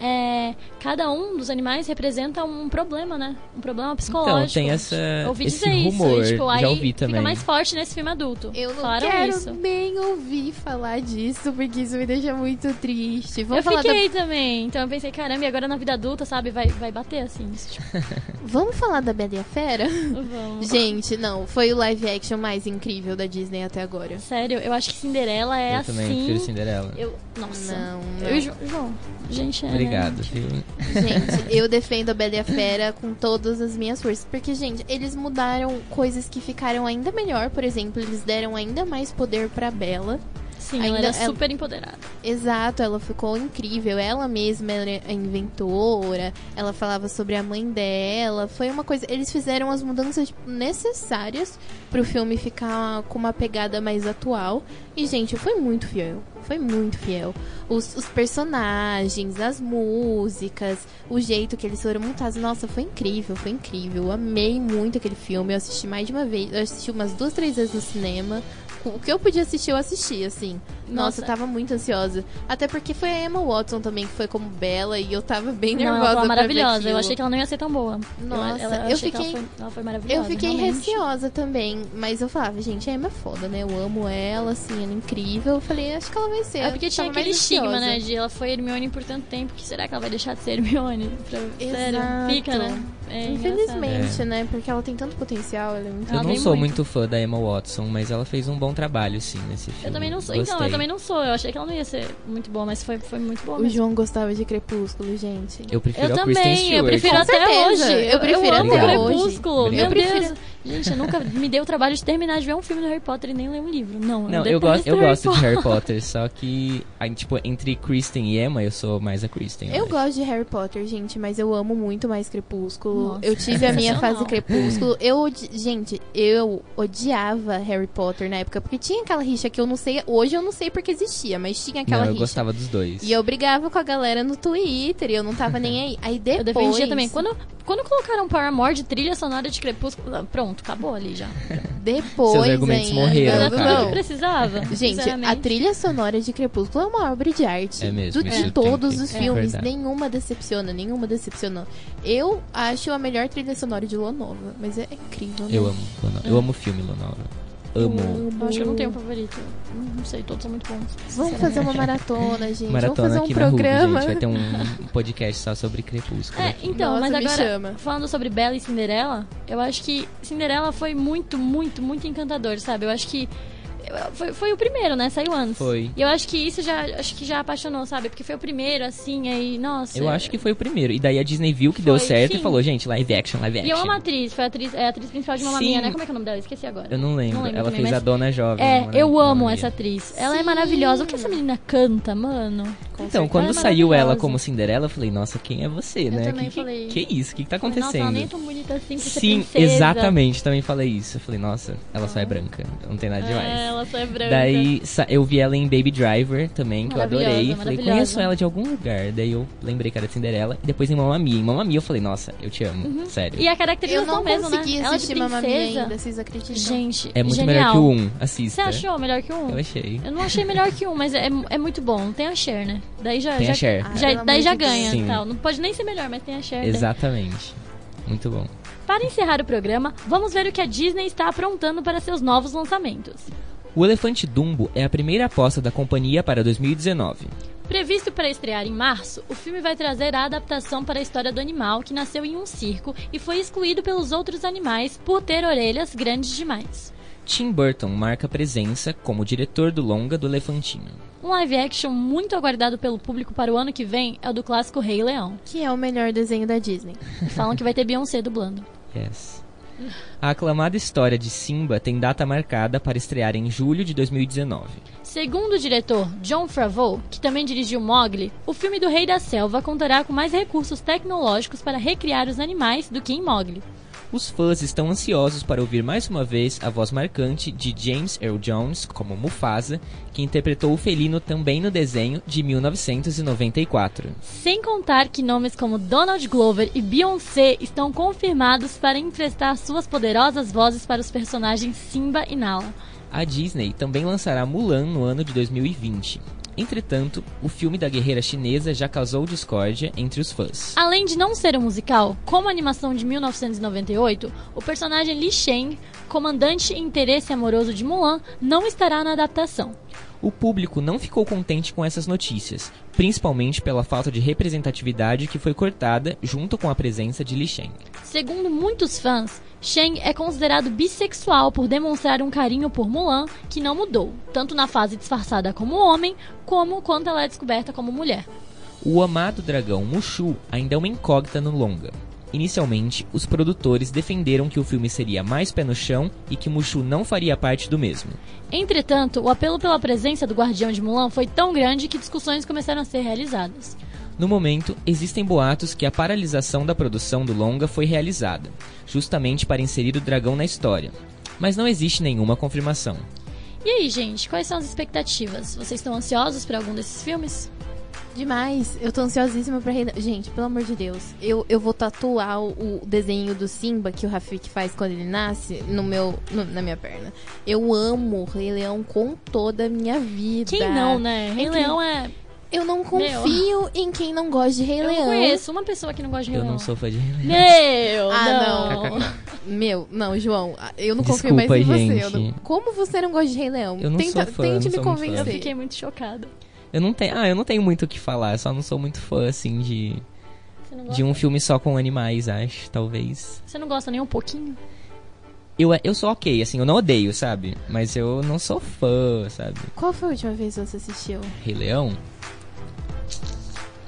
[0.00, 3.36] é, cada um dos animais representa um problema, né?
[3.56, 4.38] Um problema psicológico.
[4.40, 6.30] Então, tem essa, Eu ouvi esse dizer rumor, isso.
[6.30, 7.14] E, tipo, aí já ouvi também.
[7.16, 8.50] fica mais forte nesse filme adulto.
[8.54, 9.52] Eu não Falaram quero isso.
[9.52, 13.44] nem ouvir falar disso, porque isso me deixa muito triste.
[13.44, 14.64] Vamos eu falar da fiquei também.
[14.64, 16.50] Então eu pensei, caramba, e agora na vida adulta, sabe?
[16.50, 17.50] Vai, vai bater assim.
[17.52, 17.86] isso, Tipo,
[18.42, 19.86] Vamos falar da Bela e a Fera?
[19.88, 20.68] vamos.
[20.68, 24.18] Gente, não, foi o live action mais incrível da Disney até agora.
[24.18, 25.92] Sério, eu acho que Cinderela é eu assim.
[25.92, 26.92] também prefiro Cinderela.
[26.96, 27.74] Eu, nossa.
[27.76, 28.28] Não, não.
[28.28, 28.92] Eu e João,
[29.30, 30.48] gente, é Obrigado, viu?
[30.92, 34.26] Gente, eu defendo a Bela e a Fera com todas as minhas forças.
[34.30, 37.50] Porque, gente, eles mudaram coisas que ficaram ainda melhor.
[37.50, 40.20] Por exemplo, eles deram ainda mais poder pra Bela.
[40.70, 41.98] Sim, ela Ainda era ela- super empoderada.
[42.22, 43.98] Exato, ela ficou incrível.
[43.98, 46.32] Ela mesma era a inventora.
[46.54, 48.46] Ela falava sobre a mãe dela.
[48.46, 49.04] Foi uma coisa.
[49.08, 51.58] Eles fizeram as mudanças tipo, necessárias
[51.90, 54.62] pro filme ficar com uma pegada mais atual.
[54.96, 56.22] E, gente, foi muito fiel.
[56.42, 57.34] Foi muito fiel.
[57.68, 60.78] Os, os personagens, as músicas,
[61.08, 62.36] o jeito que eles foram montados.
[62.36, 64.04] Nossa, foi incrível, foi incrível.
[64.04, 65.52] Eu amei muito aquele filme.
[65.52, 66.52] Eu assisti mais de uma vez.
[66.52, 68.42] Eu assisti umas duas, três vezes no cinema.
[68.84, 70.60] O que eu podia assistir, eu assisti, assim.
[70.88, 71.20] Nossa, Nossa.
[71.20, 72.24] eu tava muito ansiosa.
[72.48, 75.76] Até porque foi a Emma Watson também, que foi como Bela, e eu tava bem
[75.76, 76.00] Não, nervosa.
[76.06, 76.88] ela tava pra ver maravilhosa.
[76.90, 78.00] Eu achei que ela não ia ser tão boa.
[78.20, 80.20] Nossa, ela, eu que fiquei- ela foi, ela foi maravilhosa.
[80.20, 80.76] Eu fiquei realmente.
[80.90, 83.62] receosa também, mas eu falava, gente, a Emma é foda, né?
[83.62, 85.54] Eu amo ela, assim, ela é incrível.
[85.56, 86.58] Eu falei, acho que ela vai ser.
[86.58, 87.98] É porque Eu tinha aquele estigma, né?
[87.98, 90.52] De ela foi Hermione por tanto tempo, que será que ela vai deixar de ser
[90.52, 91.10] Hermione?
[91.28, 92.82] Pra- Sério, fica, né?
[93.10, 94.24] É Infelizmente, É.
[94.24, 94.48] né?
[94.50, 96.76] Porque ela tem tanto potencial, ela é muito Eu não sou muito.
[96.76, 99.86] muito fã da Emma Watson, mas ela fez um bom trabalho, sim, nesse filme.
[99.86, 100.34] Eu também não sou.
[100.34, 100.66] Então, Gostei.
[100.66, 101.22] eu também não sou.
[101.24, 103.62] Eu achei que ela não ia ser muito boa, mas foi, foi muito boa O
[103.62, 103.76] mesmo.
[103.76, 105.62] João gostava de Crepúsculo, gente.
[105.70, 106.78] Eu prefiro Eu a Kristen também, Stewart.
[106.78, 108.06] eu prefiro Com até certeza, hoje.
[108.06, 109.54] eu prefiro amo até Crepúsculo.
[109.64, 109.76] hoje.
[109.76, 110.38] Meu Eu prefiro- Deus.
[110.62, 113.00] Gente, eu nunca me dei o trabalho de terminar de ver um filme do Harry
[113.00, 113.98] Potter e nem ler um livro.
[113.98, 116.84] Não, Não, eu eu, gosto, eu Harry gosto de Harry Potter, só que,
[117.16, 119.70] tipo, entre Kristen e Emma, eu sou mais a Kristen.
[119.74, 119.90] Eu acho.
[119.92, 122.99] gosto de Harry Potter, gente, mas eu amo muito mais Crepúsculo.
[123.08, 124.24] Nossa, eu tive a minha fase.
[124.24, 124.96] Crepúsculo.
[125.00, 129.76] Eu, gente, eu odiava Harry Potter na época, porque tinha aquela rixa que eu não
[129.76, 132.24] sei, hoje eu não sei porque existia, mas tinha aquela Não, eu rixa.
[132.24, 133.02] gostava dos dois.
[133.02, 135.98] E eu brigava com a galera no Twitter e eu não tava nem aí.
[136.02, 136.40] Aí depois.
[136.40, 137.08] Eu defendia também.
[137.08, 141.28] Quando, quando colocaram Paramore de trilha sonora de Crepúsculo, pronto, acabou ali já.
[141.82, 142.32] Depois.
[142.32, 143.00] Seus argumentos ainda.
[143.00, 144.64] morreram, Era Não, tudo que precisava.
[144.74, 147.86] Gente, a trilha sonora de Crepúsculo é uma obra de arte.
[147.86, 149.64] É mesmo, Do- de todos os é filmes, verdade.
[149.76, 151.66] nenhuma decepciona, nenhuma decepcionou.
[152.04, 155.46] Eu acho a melhor trilha sonora de Lua Nova, mas é incrível.
[155.46, 155.50] né?
[155.56, 157.16] Eu amo, Lona- eu amo o filme Lonova.
[157.72, 158.00] Amo.
[158.40, 159.38] Eu acho que eu não tenho um favorito.
[159.96, 160.86] Não sei, todos são muito bons.
[161.10, 162.64] Vamos fazer uma maratona, gente.
[162.64, 164.00] Maratona Vamos fazer um aqui na Ruby, programa.
[164.00, 164.06] gente.
[164.08, 166.42] Vai ter um podcast só sobre Crepúsculo.
[166.42, 166.68] É, aqui.
[166.68, 167.74] então, Nossa, mas agora, chama.
[167.78, 172.86] falando sobre Bela e Cinderela, eu acho que Cinderela foi muito, muito, muito encantador, sabe?
[172.86, 173.28] Eu acho que
[174.12, 175.08] foi, foi o primeiro, né?
[175.10, 175.58] Saiu antes.
[175.58, 175.90] Foi.
[175.96, 178.08] E eu acho que isso já, acho que já apaixonou, sabe?
[178.08, 179.98] Porque foi o primeiro, assim, aí, nossa.
[179.98, 180.92] Eu acho que foi o primeiro.
[180.92, 182.38] E daí a Disney viu que deu Foi, certo sim.
[182.38, 183.76] e falou, gente, live action, live E action.
[183.76, 185.64] eu amo a atriz, foi a atriz, é a atriz principal de Mamma Sim.
[185.68, 185.90] Mia, né?
[185.90, 186.38] Como é que é o nome dela?
[186.38, 186.88] Esqueci agora.
[186.90, 187.36] Eu não lembro.
[187.38, 188.64] Não lembro Ela também, fez mas- a Dona Jovem.
[188.64, 190.14] É, eu amo essa atriz.
[190.16, 190.44] Ela é Sim.
[190.44, 191.04] maravilhosa.
[191.04, 192.64] O que essa menina canta, mano?
[193.00, 193.28] Com Então, certeza.
[193.32, 196.22] quando Ela é saiu ela como Cinderela, eu falei, nossa, quem é você, Eu né?
[196.24, 196.86] também que, que- falei.
[196.88, 197.32] Que, isso?
[197.32, 198.12] O que, que tá Nossa, ela acontecendo?
[198.12, 201.16] nem é tão bonita assim pra Sim, exatamente, também falei isso.
[201.16, 202.64] Eu falei, nossa, ela só é branca.
[202.88, 203.46] Não tem nada demais.
[203.48, 204.30] É, ela só é branca.
[204.30, 207.54] Daí eu vi ela em Baby Driver também, que eu adorei.
[207.54, 209.10] Falei, conheço ela de algum lugar.
[209.12, 210.58] Daí eu lembrei que era Cinderela.
[210.62, 211.38] E depois em Mamma Mia.
[211.38, 213.06] Em Mamma Mia eu falei, nossa, eu te amo.
[213.08, 213.38] Sério.
[213.38, 213.44] Uhum.
[213.44, 214.80] E a Eu caracterização não mesmo, consegui né?
[214.80, 215.80] Ela de assistir Mamma Mia princesa.
[215.82, 216.56] ainda, vocês acreditam?
[216.56, 217.54] Gente, É muito genial.
[217.56, 218.10] melhor que o 1.
[218.20, 218.62] Assista.
[218.62, 219.50] Você achou melhor que o 1?
[219.50, 220.00] Eu achei.
[220.04, 222.12] Eu não achei melhor que um, mas é, é muito bom.
[222.12, 222.80] Tem a Cher, né?
[223.02, 223.86] Daí já, Tem já, a Cher.
[223.86, 224.90] Ah, já- daí já ganha.
[224.90, 225.06] Sim.
[225.06, 225.24] Tal.
[225.24, 226.68] Não pode nem ser melhor, mas tem a daí.
[226.68, 227.54] Exatamente.
[228.06, 228.46] Muito bom.
[228.86, 232.52] Para encerrar o programa, vamos ver o que a Disney está aprontando para seus novos
[232.52, 233.22] lançamentos.
[233.74, 237.28] O Elefante Dumbo é a primeira aposta da companhia para 2019.
[237.68, 241.40] Previsto para estrear em março, o filme vai trazer a adaptação para a história do
[241.40, 245.94] animal que nasceu em um circo e foi excluído pelos outros animais por ter orelhas
[245.94, 246.92] grandes demais.
[247.24, 250.90] Tim Burton marca presença como diretor do longa do Elefantinho.
[251.22, 254.42] Um live action muito aguardado pelo público para o ano que vem é o do
[254.42, 255.38] clássico Rei Leão.
[255.44, 256.94] Que é o melhor desenho da Disney.
[257.20, 258.64] E falam que vai ter Beyoncé dublando.
[258.96, 259.44] Yes.
[260.20, 264.68] A aclamada história de Simba tem data marcada para estrear em julho de 2019.
[265.02, 269.60] Segundo o diretor John Favreau, que também dirigiu Mowgli, o filme do Rei da Selva
[269.60, 273.62] contará com mais recursos tecnológicos para recriar os animais do que em Mowgli.
[274.12, 278.38] Os fãs estão ansiosos para ouvir mais uma vez a voz marcante de James Earl
[278.38, 279.80] Jones como Mufasa,
[280.12, 284.10] que interpretou o felino também no desenho de 1994.
[284.20, 290.50] Sem contar que nomes como Donald Glover e Beyoncé estão confirmados para emprestar suas poderosas
[290.50, 292.74] vozes para os personagens Simba e Nala.
[293.12, 296.20] A Disney também lançará Mulan no ano de 2020.
[296.60, 300.76] Entretanto, o filme da guerreira chinesa já causou discórdia entre os fãs.
[300.76, 305.78] Além de não ser um musical, como a animação de 1998, o personagem Li Sheng,
[306.06, 309.74] comandante e interesse amoroso de Mulan, não estará na adaptação.
[310.22, 315.54] O público não ficou contente com essas notícias, principalmente pela falta de representatividade que foi
[315.54, 317.72] cortada junto com a presença de Li Sheng.
[318.04, 323.74] Segundo muitos fãs, Sheng é considerado bissexual por demonstrar um carinho por Mulan que não
[323.74, 328.26] mudou, tanto na fase disfarçada como homem, como quando ela é descoberta como mulher.
[328.84, 331.92] O amado dragão Mushu ainda é uma incógnita no longa.
[332.32, 336.82] Inicialmente, os produtores defenderam que o filme seria mais pé no chão e que Mushu
[336.82, 338.12] não faria parte do mesmo.
[338.52, 342.82] Entretanto, o apelo pela presença do Guardião de Mulan foi tão grande que discussões começaram
[342.82, 343.76] a ser realizadas.
[344.16, 348.50] No momento, existem boatos que a paralisação da produção do longa foi realizada,
[348.86, 350.92] justamente para inserir o dragão na história.
[351.38, 352.96] Mas não existe nenhuma confirmação.
[353.64, 355.54] E aí, gente, quais são as expectativas?
[355.56, 357.50] Vocês estão ansiosos para algum desses filmes?
[358.14, 358.76] Demais.
[358.80, 359.96] Eu tô ansiosíssima pra Rei Leão.
[360.00, 361.14] Gente, pelo amor de Deus.
[361.22, 365.04] Eu, eu vou tatuar o, o desenho do Simba que o Rafik faz quando ele
[365.04, 367.12] nasce no meu, no- na minha perna.
[367.46, 370.50] Eu amo Rei Leão com toda a minha vida.
[370.50, 371.28] Quem não, né?
[371.34, 372.10] Rei Quem- Leão é.
[372.52, 374.98] Eu não confio em quem não gosta de Rei Eu Leão.
[374.98, 376.52] não conheço uma pessoa que não gosta de Rei Eu Leão.
[376.54, 377.40] não sou fã de Rei Leão.
[377.40, 378.10] Meu!
[378.10, 378.98] Ah, não.
[378.98, 379.12] não.
[379.46, 382.04] Meu, não, João, eu não confio mais Desculpa, em você.
[382.04, 382.40] Eu não- gente.
[382.40, 383.78] Como você não gosta de Rei Leão?
[383.80, 384.82] Eu não Tenta, sou fã, tente não me sou muito fã.
[384.82, 385.18] convencer.
[385.20, 386.26] Eu fiquei muito chocada.
[386.72, 388.98] Eu não tenho, ah, eu não tenho muito o que falar, só não sou muito
[389.00, 389.96] fã assim de
[390.92, 393.42] de um filme só com animais, acho, talvez.
[393.44, 394.56] Você não gosta nem um pouquinho?
[395.58, 397.56] Eu eu sou OK, assim, eu não odeio, sabe?
[397.68, 399.58] Mas eu não sou fã, sabe?
[399.74, 401.20] Qual foi a última vez que você assistiu?
[401.44, 401.92] Rei Leão?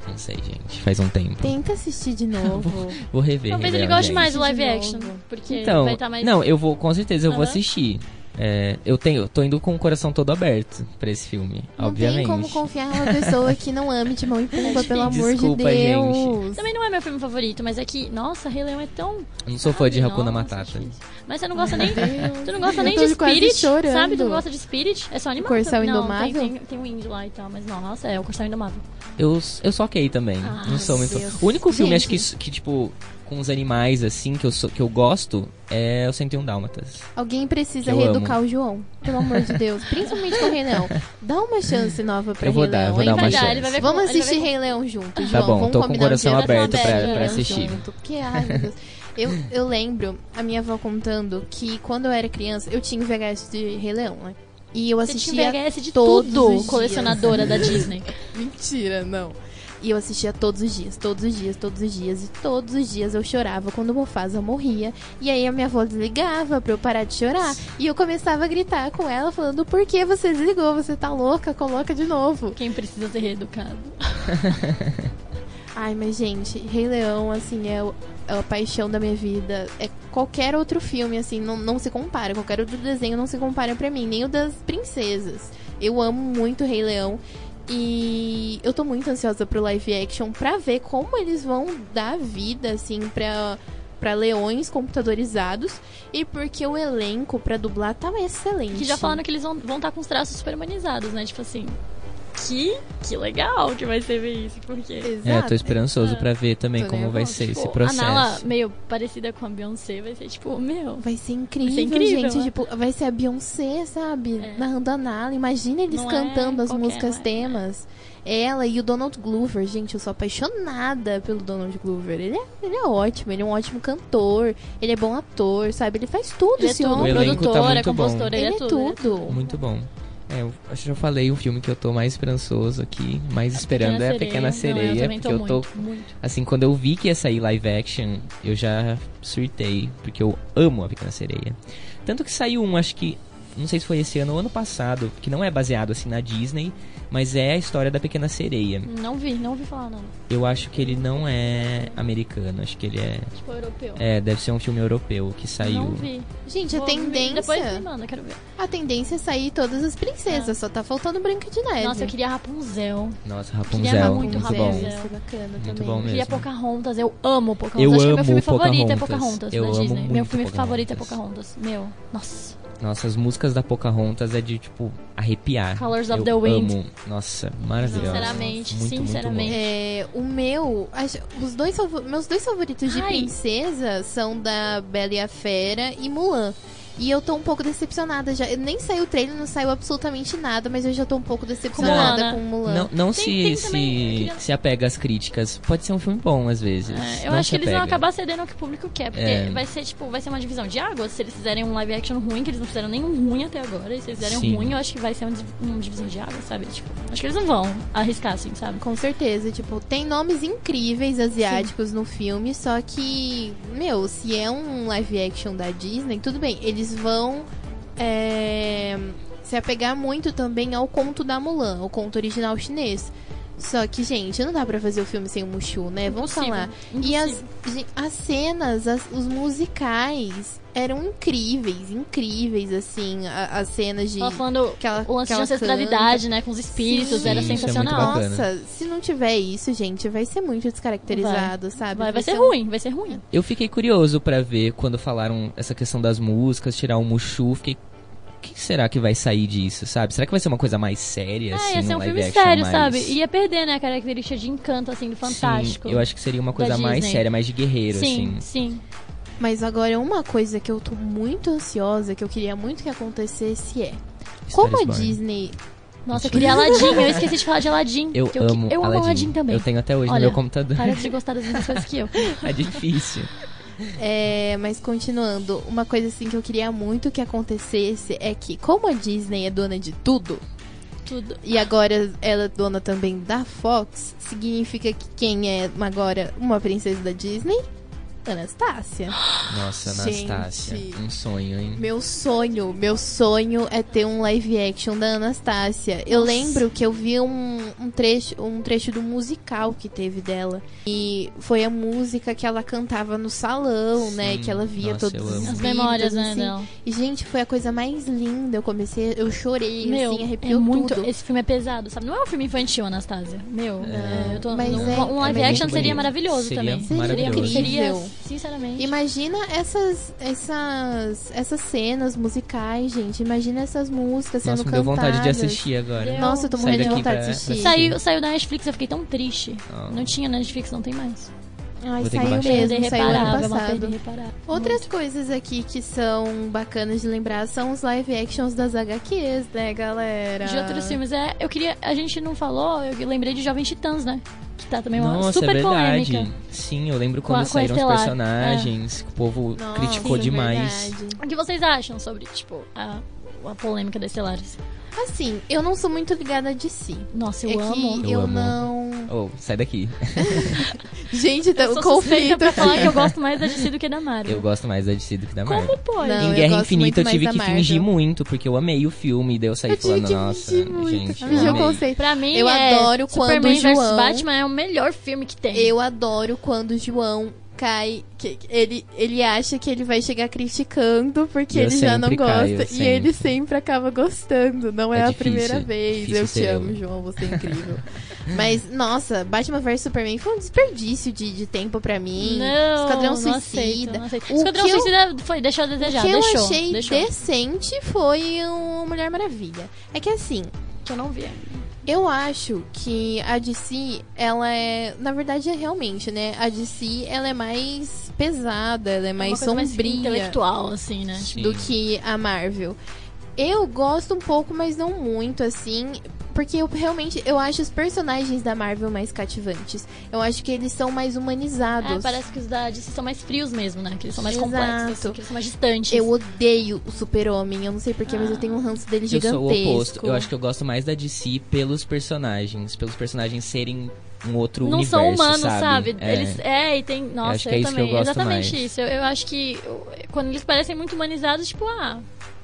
[0.07, 1.37] Não sei, gente, faz um tempo.
[1.40, 2.88] Tenta assistir de novo.
[3.12, 3.53] Vou rever.
[3.53, 4.14] Talvez Rei ele Leão, goste gente.
[4.14, 4.99] mais do live action.
[5.29, 6.25] Porque Então, vai estar mais.
[6.25, 7.49] não, eu vou, com certeza eu vou Aham.
[7.51, 8.01] assistir.
[8.38, 11.88] É, eu tenho, eu tô indo com o coração todo aberto pra esse filme, Não
[11.88, 12.16] obviamente.
[12.18, 15.64] tem como confiar em uma pessoa que não ame Timão e Pumba, pelo amor Desculpa,
[15.71, 16.57] de Deus.
[16.57, 19.16] Também não é meu filme favorito, mas é que, nossa, Rei Leão é tão.
[19.47, 20.01] Eu não sou fã de?
[20.01, 20.81] Hakuna Nossa, Matata.
[21.29, 21.92] Mas você não gosta nem.
[21.92, 23.92] Tu não gosta nem de Spirit, chorando.
[23.92, 24.16] sabe?
[24.16, 25.07] Tu não gosta de Spirit?
[25.12, 25.49] É só animado.
[25.49, 26.33] Corcel não, Indomável?
[26.40, 28.81] Tem, tem, tem o índio lá e tal, mas não, nossa, é o Corcel Indomável.
[29.18, 30.38] Eu, eu sou ok também.
[30.42, 31.18] Ah, não sou muito.
[31.18, 31.35] Deus.
[31.42, 32.16] O único filme, Gente.
[32.16, 32.90] acho que, que, tipo,
[33.33, 37.01] com os animais, assim, que eu, sou, que eu gosto é o 101 Dálmatas.
[37.16, 39.83] Alguém precisa reeducar o João, pelo amor de Deus.
[39.85, 40.88] Principalmente com o Rei Leão.
[41.21, 43.38] Dá uma chance nova pra Eu vou Rei dar, Leão, eu vou dar uma dar,
[43.55, 43.73] chance.
[43.73, 45.31] com- Vamos assistir ver Rei Leão junto, João.
[45.31, 47.68] Tá bom, Vamos tô com o um coração aberto pra pra- pra assistir.
[47.68, 48.75] junto, Porque, ai, meu Deus.
[49.16, 53.07] Eu, eu lembro a minha avó contando que quando eu era criança, eu tinha o
[53.07, 54.35] VHS de Rei Leão, né?
[54.75, 56.66] E eu Você tinha assistia VHS de todos os tudo, dias.
[56.66, 58.03] colecionadora da Disney.
[58.35, 59.33] Mentira, não.
[59.83, 62.25] E eu assistia todos os dias, todos os dias, todos os dias.
[62.25, 64.92] E todos os dias eu chorava quando o Mufasa morria.
[65.21, 67.55] E aí a minha avó desligava pra eu parar de chorar.
[67.79, 70.75] E eu começava a gritar com ela, falando: Por que você desligou?
[70.77, 71.53] Você tá louca?
[71.53, 72.53] Coloca de novo.
[72.53, 73.77] Quem precisa ser reeducado.
[75.75, 77.95] Ai, mas gente, Rei Leão, assim, é, o-
[78.29, 79.66] é a paixão da minha vida.
[79.81, 82.35] É qualquer outro filme, assim, não, não se compara.
[82.35, 84.07] Qualquer outro desenho não se compara pra mim.
[84.07, 85.51] Nem o das princesas.
[85.81, 87.18] Eu amo muito Rei Leão.
[87.68, 92.72] E eu tô muito ansiosa pro live action pra ver como eles vão dar vida,
[92.72, 93.59] assim, pra,
[94.01, 95.81] pra leões computadorizados.
[96.12, 98.75] E porque o elenco pra dublar tá excelente.
[98.75, 101.25] Que já falaram que eles vão estar com os traços super humanizados, né?
[101.25, 101.66] Tipo assim.
[102.49, 104.95] Que, que legal que vai ser ver isso, porque.
[104.95, 105.29] Exato.
[105.29, 106.16] É, eu tô esperançoso É.
[106.16, 108.03] pra ver também Tô como vai ser Tipo, esse A processo.
[108.03, 110.97] Nala meio parecida com a Beyoncé vai ser tipo, meu.
[110.97, 112.38] Vai ser incrível, incrível, gente.
[112.38, 112.45] né?
[112.45, 114.38] Tipo, vai ser a Beyoncé, sabe?
[114.38, 114.57] É.
[114.59, 115.35] Narrando a Nala.
[115.35, 117.22] Imagina eles Não é cantando as qualquer, músicas não é.
[117.22, 117.87] temas.
[118.24, 119.66] Ela e o Donald Glover.
[119.66, 122.20] Gente, eu sou apaixonada pelo Donald Glover.
[122.20, 124.55] Ele é, ele é ótimo, ele é um ótimo cantor.
[124.80, 125.99] Ele é bom ator, sabe?
[125.99, 127.11] Ele faz tudo Ele é esse tudo, O homem.
[127.11, 127.91] elenco tá produtor, é muito bom.
[127.97, 128.80] compositor, ele, Ele é é tudo.
[128.80, 129.33] ele é tudo.
[129.33, 129.78] Muito bom.
[130.35, 133.55] É, eu acho que já falei o filme que eu tô mais esperançoso aqui, mais
[133.55, 136.05] esperando é a Pequena Não, eu Sereia, porque eu tô muito, muito.
[136.22, 140.85] Assim, quando eu vi que ia sair live action, eu já surtei, porque eu amo
[140.85, 141.55] a Pequena Sereia.
[142.07, 143.18] Tanto que saiu um, acho que,
[143.57, 146.20] não sei se foi esse ano ou ano passado, que não é baseado assim na
[146.20, 146.72] Disney,
[147.12, 148.80] mas é a história da Pequena Sereia.
[148.80, 150.00] Não vi, não vi falar, não.
[150.30, 153.18] Eu acho que ele não é americano, acho que ele é.
[153.36, 153.94] Tipo, europeu.
[153.98, 155.74] É, deve ser um filme europeu que saiu.
[155.82, 156.22] Não vi.
[156.48, 156.94] Gente, a Vou ver.
[156.94, 157.34] tendência.
[157.34, 158.34] Depois me manda, quero ver.
[158.58, 160.56] A tendência é sair todas as princesas.
[160.56, 161.84] Só tá faltando Branca de Neve.
[161.84, 163.10] Nossa, eu queria Rapunzel.
[163.26, 164.72] Nossa, Queria Rapunzel, muito muito, Rapunzel.
[164.72, 165.02] bom.
[165.02, 165.86] Ser bacana Muito também.
[165.86, 166.36] bom Eu queria mesmo.
[166.36, 166.98] Pocahontas.
[166.98, 167.82] Eu amo Pocahontas.
[167.82, 169.50] Eu Acho que meu amo filme favorito é Pocahontas.
[169.50, 170.08] Pocahontas Eu da amo Disney.
[170.08, 171.54] Meu filme favorito é Pocahontas.
[171.54, 171.56] Pocahontas.
[171.60, 172.61] Meu, nossa.
[172.83, 175.78] Nossa, as músicas da Pocahontas é de, tipo, arrepiar.
[175.78, 176.72] Colors of eu the Wind.
[176.72, 176.85] Amo.
[177.07, 178.07] Nossa, maravilhosa.
[178.12, 179.51] Sinceramente, Muito, muito sinceramente.
[179.51, 179.57] bom.
[179.57, 180.89] É, o meu,
[181.41, 181.76] os dois
[182.07, 183.09] meus dois favoritos de Ai.
[183.18, 186.53] princesa são da Bela e a Fera e Mulan.
[186.99, 188.45] E eu tô um pouco decepcionada já.
[188.57, 192.22] Nem saiu o trailer, não saiu absolutamente nada, mas eu já tô um pouco decepcionada
[192.24, 192.32] né?
[192.32, 192.74] com Mulan.
[192.74, 195.61] Não, não Tem- se, tem se, também- se apega às críticas.
[195.66, 196.90] Pode ser um filme bom, às vezes.
[196.90, 199.24] É, eu Não acho que eles vão acabar cedendo ao que o público quer, porque
[199.24, 199.51] É.
[199.51, 201.12] vai ser tipo, vai ser uma divisão de águas.
[201.12, 203.95] Se eles fizerem um live action ruim, que eles não fizeram nenhum ruim até agora,
[203.95, 204.57] e se eles fizerem Sim.
[204.57, 206.66] ruim, eu acho que vai ser uma, uma divisão de águas, sabe?
[206.66, 208.78] Tipo, acho que eles não vão arriscar assim, sabe?
[208.78, 214.86] Com certeza, tipo, tem nomes incríveis asiáticos no filme, só que, meu, se é um
[214.88, 217.45] live action da Disney, tudo bem, eles vão
[217.99, 218.99] é,
[219.43, 223.12] se apegar muito também ao conto da Mulan, o conto original chinês.
[223.62, 226.10] Só que, gente, não dá pra fazer o filme sem o Mushu, né?
[226.10, 226.70] Vamos Impossível, falar.
[227.02, 227.86] E as, impossível.
[227.96, 233.26] as cenas, as- os musicais eram incríveis, incríveis, assim.
[233.28, 234.20] as cenas de.
[234.20, 236.42] Ela falando que ela- o lance de ancestralidade, né?
[236.42, 238.14] Com os espíritos, Sim, era é sensacional.
[238.14, 238.28] bacana.
[238.28, 241.98] Nossa, se não tiver isso, gente, vai ser muito descaracterizado, sabe?
[241.98, 243.20] Vai, vai ser um- ruim, vai ser ruim.
[243.32, 247.76] Eu fiquei curioso pra ver quando falaram essa questão das músicas, tirar o Mushu, fiquei.
[248.53, 250.14] Que será que vai sair disso, sabe?
[250.14, 252.14] Será que vai ser uma coisa mais séria, assim, é, ia ser um um live
[252.14, 252.72] filme sério, mais...
[252.72, 252.98] sabe?
[252.98, 255.88] Ia perder, né, a característica de encanto, assim, do fantástico.
[255.88, 257.12] Sim, eu acho que seria uma coisa mais Disney.
[257.12, 258.40] séria, mais de guerreiro, Sim, assim.
[258.40, 258.80] sim.
[259.40, 263.82] Mas agora, uma coisa que eu tô muito ansiosa, que eu queria muito que acontecesse
[263.82, 263.92] é.
[264.53, 264.92] Como a Born.
[264.92, 265.50] Disney.
[266.07, 268.11] Nossa, eu queria Aladdin, eu esqueci de falar de Aladdin.
[268.14, 269.05] Eu amo eu amo Aladdin.
[269.05, 269.55] Aladdin também.
[269.55, 270.76] Eu tenho até hoje Olha, no meu computador.
[270.76, 272.09] Para de gostar das mesmas coisas que eu.
[272.42, 273.22] é difícil.
[274.01, 278.87] É, mas continuando, uma coisa assim que eu queria muito que acontecesse é que, como
[278.87, 280.39] a Disney é dona de tudo,
[281.05, 281.37] Tudo.
[281.43, 287.01] e agora ela é dona também da Fox, significa que quem é agora uma princesa
[287.01, 287.61] da Disney?
[288.31, 289.09] Anastácia.
[289.57, 290.31] Nossa, Gente.
[290.31, 290.79] Anastácia.
[291.03, 291.75] Um sonho, hein?
[291.79, 296.03] Meu sonho, meu sonho é ter um live action da Anastácia.
[296.07, 296.33] Eu Nossa.
[296.33, 300.62] lembro que eu vi um, um trecho, um trecho do musical que teve dela.
[300.87, 304.35] E foi a música que ela cantava no salão, né?
[304.35, 304.39] Sim.
[304.39, 305.14] Que ela via Nossa, os.
[305.14, 306.41] As vídeos, memórias, né, assim.
[306.41, 306.62] dela.
[306.87, 308.57] E, gente, foi a coisa mais linda.
[308.59, 310.95] Eu comecei, eu chorei, Meu, assim, é arrepiou muito.
[310.95, 311.09] tudo.
[311.09, 312.07] Esse filme é pesado, sabe?
[312.07, 313.41] Não é um filme infantil, Anastasia.
[313.49, 314.57] Meu, é, eu tô.
[314.57, 316.99] Mas um, é- um live é action seria maravilhoso Seria também.
[316.99, 317.49] maravilhoso.
[317.49, 318.11] Seria, seria, Incrível.
[318.26, 318.82] Sinceramente.
[318.82, 323.22] Imagina essas, essas, essas cenas musicais, gente.
[323.22, 325.36] Imagina essas músicas Nossa, sendo me deu vontade de cantadas.
[325.44, 326.04] assistir agora.
[326.04, 326.20] Deu.
[326.20, 327.62] Nossa, eu tô morrendo de vontade pra- de assistir.
[327.62, 329.56] Saiu, saiu da Netflix, eu fiquei tão triste.
[329.72, 329.90] Ah.
[329.92, 331.30] Não tinha Netflix, não tem mais.
[331.85, 334.01] Ai, Vou saiu mesmo, saiu ano passado.
[334.47, 339.74] Outras coisas aqui que são bacanas de lembrar são os live actions das HQs, né,
[339.74, 340.47] galera?
[340.47, 341.35] De outros filmes, é.
[341.41, 341.76] Eu queria.
[341.83, 344.20] A gente não falou, eu lembrei de Jovens Titãs, né?
[344.57, 346.12] Que tá também uma Nossa, super é verdade.
[346.12, 346.35] polêmica.
[346.51, 350.16] Sim, eu lembro quando com a saíram os Estelar, personagens, que o povo Nossa, criticou
[350.16, 350.85] sim, demais.
[350.91, 351.16] verdade.
[351.24, 353.01] O que vocês acham sobre, tipo, a,
[353.45, 354.57] a polêmica das Estelares?
[355.03, 356.95] Assim, eu não sou muito ligada a DC.
[357.14, 358.03] Nossa, é eu amo.
[358.03, 358.35] que Eu eu, amo.
[358.35, 358.82] não.
[359.14, 359.88] Oh, sai daqui.
[361.12, 362.38] Gente, tá Eu um sou conflito.
[362.38, 364.36] pra falar que eu gosto mais da DC do que da Marvel.
[364.36, 365.66] Eu gosto mais da DC do que da Marvel.
[365.66, 366.08] Como pode?
[366.08, 367.56] Não, em eu Guerra Infinita eu tive que Marvel.
[367.56, 370.14] fingir muito, porque eu amei o filme, e daí eu saí Eu tive falando, que
[370.14, 370.90] nossa, fingir muito.
[370.90, 371.62] gente, Fingir eu o amei.
[371.62, 371.96] conceito.
[371.98, 375.26] Pra mim, Eu é adoro quando Superman o vs João- Batman é o melhor filme
[375.26, 375.54] que tem.
[375.58, 377.32] Eu adoro quando o João
[377.62, 378.04] cai.
[378.18, 382.16] Que ele, ele acha que ele vai chegar criticando porque Eu ele já não sempre
[382.24, 382.66] gosta.
[382.66, 384.72] caio, e ele sempre acaba gostando.
[384.72, 386.08] Não é, É a difícil, primeira vez.
[386.10, 386.76] Eu te amo, eu.
[386.76, 387.02] João.
[387.02, 387.76] Você é incrível.
[388.36, 392.38] Mas, nossa, Batman vs Superman foi um desperdício de, de tempo pra mim.
[392.38, 393.36] Não, Esquadrão não Suicida.
[393.38, 394.30] aceito, não aceito.
[394.32, 396.44] O Esquadrão que eu- Suicida foi, deixou a desejar, o que eu deixou.
[396.44, 396.98] achei deixou.
[397.06, 399.68] decente foi o Mulher Maravilha.
[399.92, 400.42] É que assim,
[400.84, 401.24] Que eu não vi.
[401.87, 404.95] Eu acho que a DC, ela é.
[404.99, 406.35] Na verdade, é realmente, né?
[406.39, 410.68] A DC, ela é mais pesada, ela é mais é uma coisa sombria mais intelectual,
[410.68, 411.14] assim, né?
[411.18, 411.43] Sim.
[411.43, 412.76] do que a Marvel.
[413.37, 415.93] Eu gosto um pouco, mas não muito, assim.
[416.35, 419.87] Porque eu realmente eu acho os personagens da Marvel mais cativantes.
[420.11, 421.91] Eu acho que eles são mais humanizados.
[421.91, 423.95] É, parece que os da DC são mais frios mesmo, né?
[424.01, 424.51] Que eles são mais Exato.
[424.51, 425.93] complexos, assim, que eles são mais distantes.
[425.93, 427.66] Eu odeio o Super-Homem.
[427.66, 429.37] Eu não sei porquê, mas eu tenho um ranço dele Eu gigantesco.
[429.37, 430.07] sou o oposto.
[430.07, 432.76] Eu acho que eu gosto mais da DC pelos personagens.
[432.76, 433.91] Pelos personagens serem
[434.26, 435.61] um outro não universo, são humanos, sabe?
[435.61, 435.97] sabe?
[436.01, 436.12] É.
[436.14, 437.03] Eles, é, e tem.
[437.09, 437.93] Nossa, acho que é eu isso que eu também.
[437.93, 438.64] gosto Exatamente mais.
[438.64, 438.80] isso.
[438.80, 441.99] Eu, eu acho que eu- quando eles parecem muito humanizados, tipo, ah,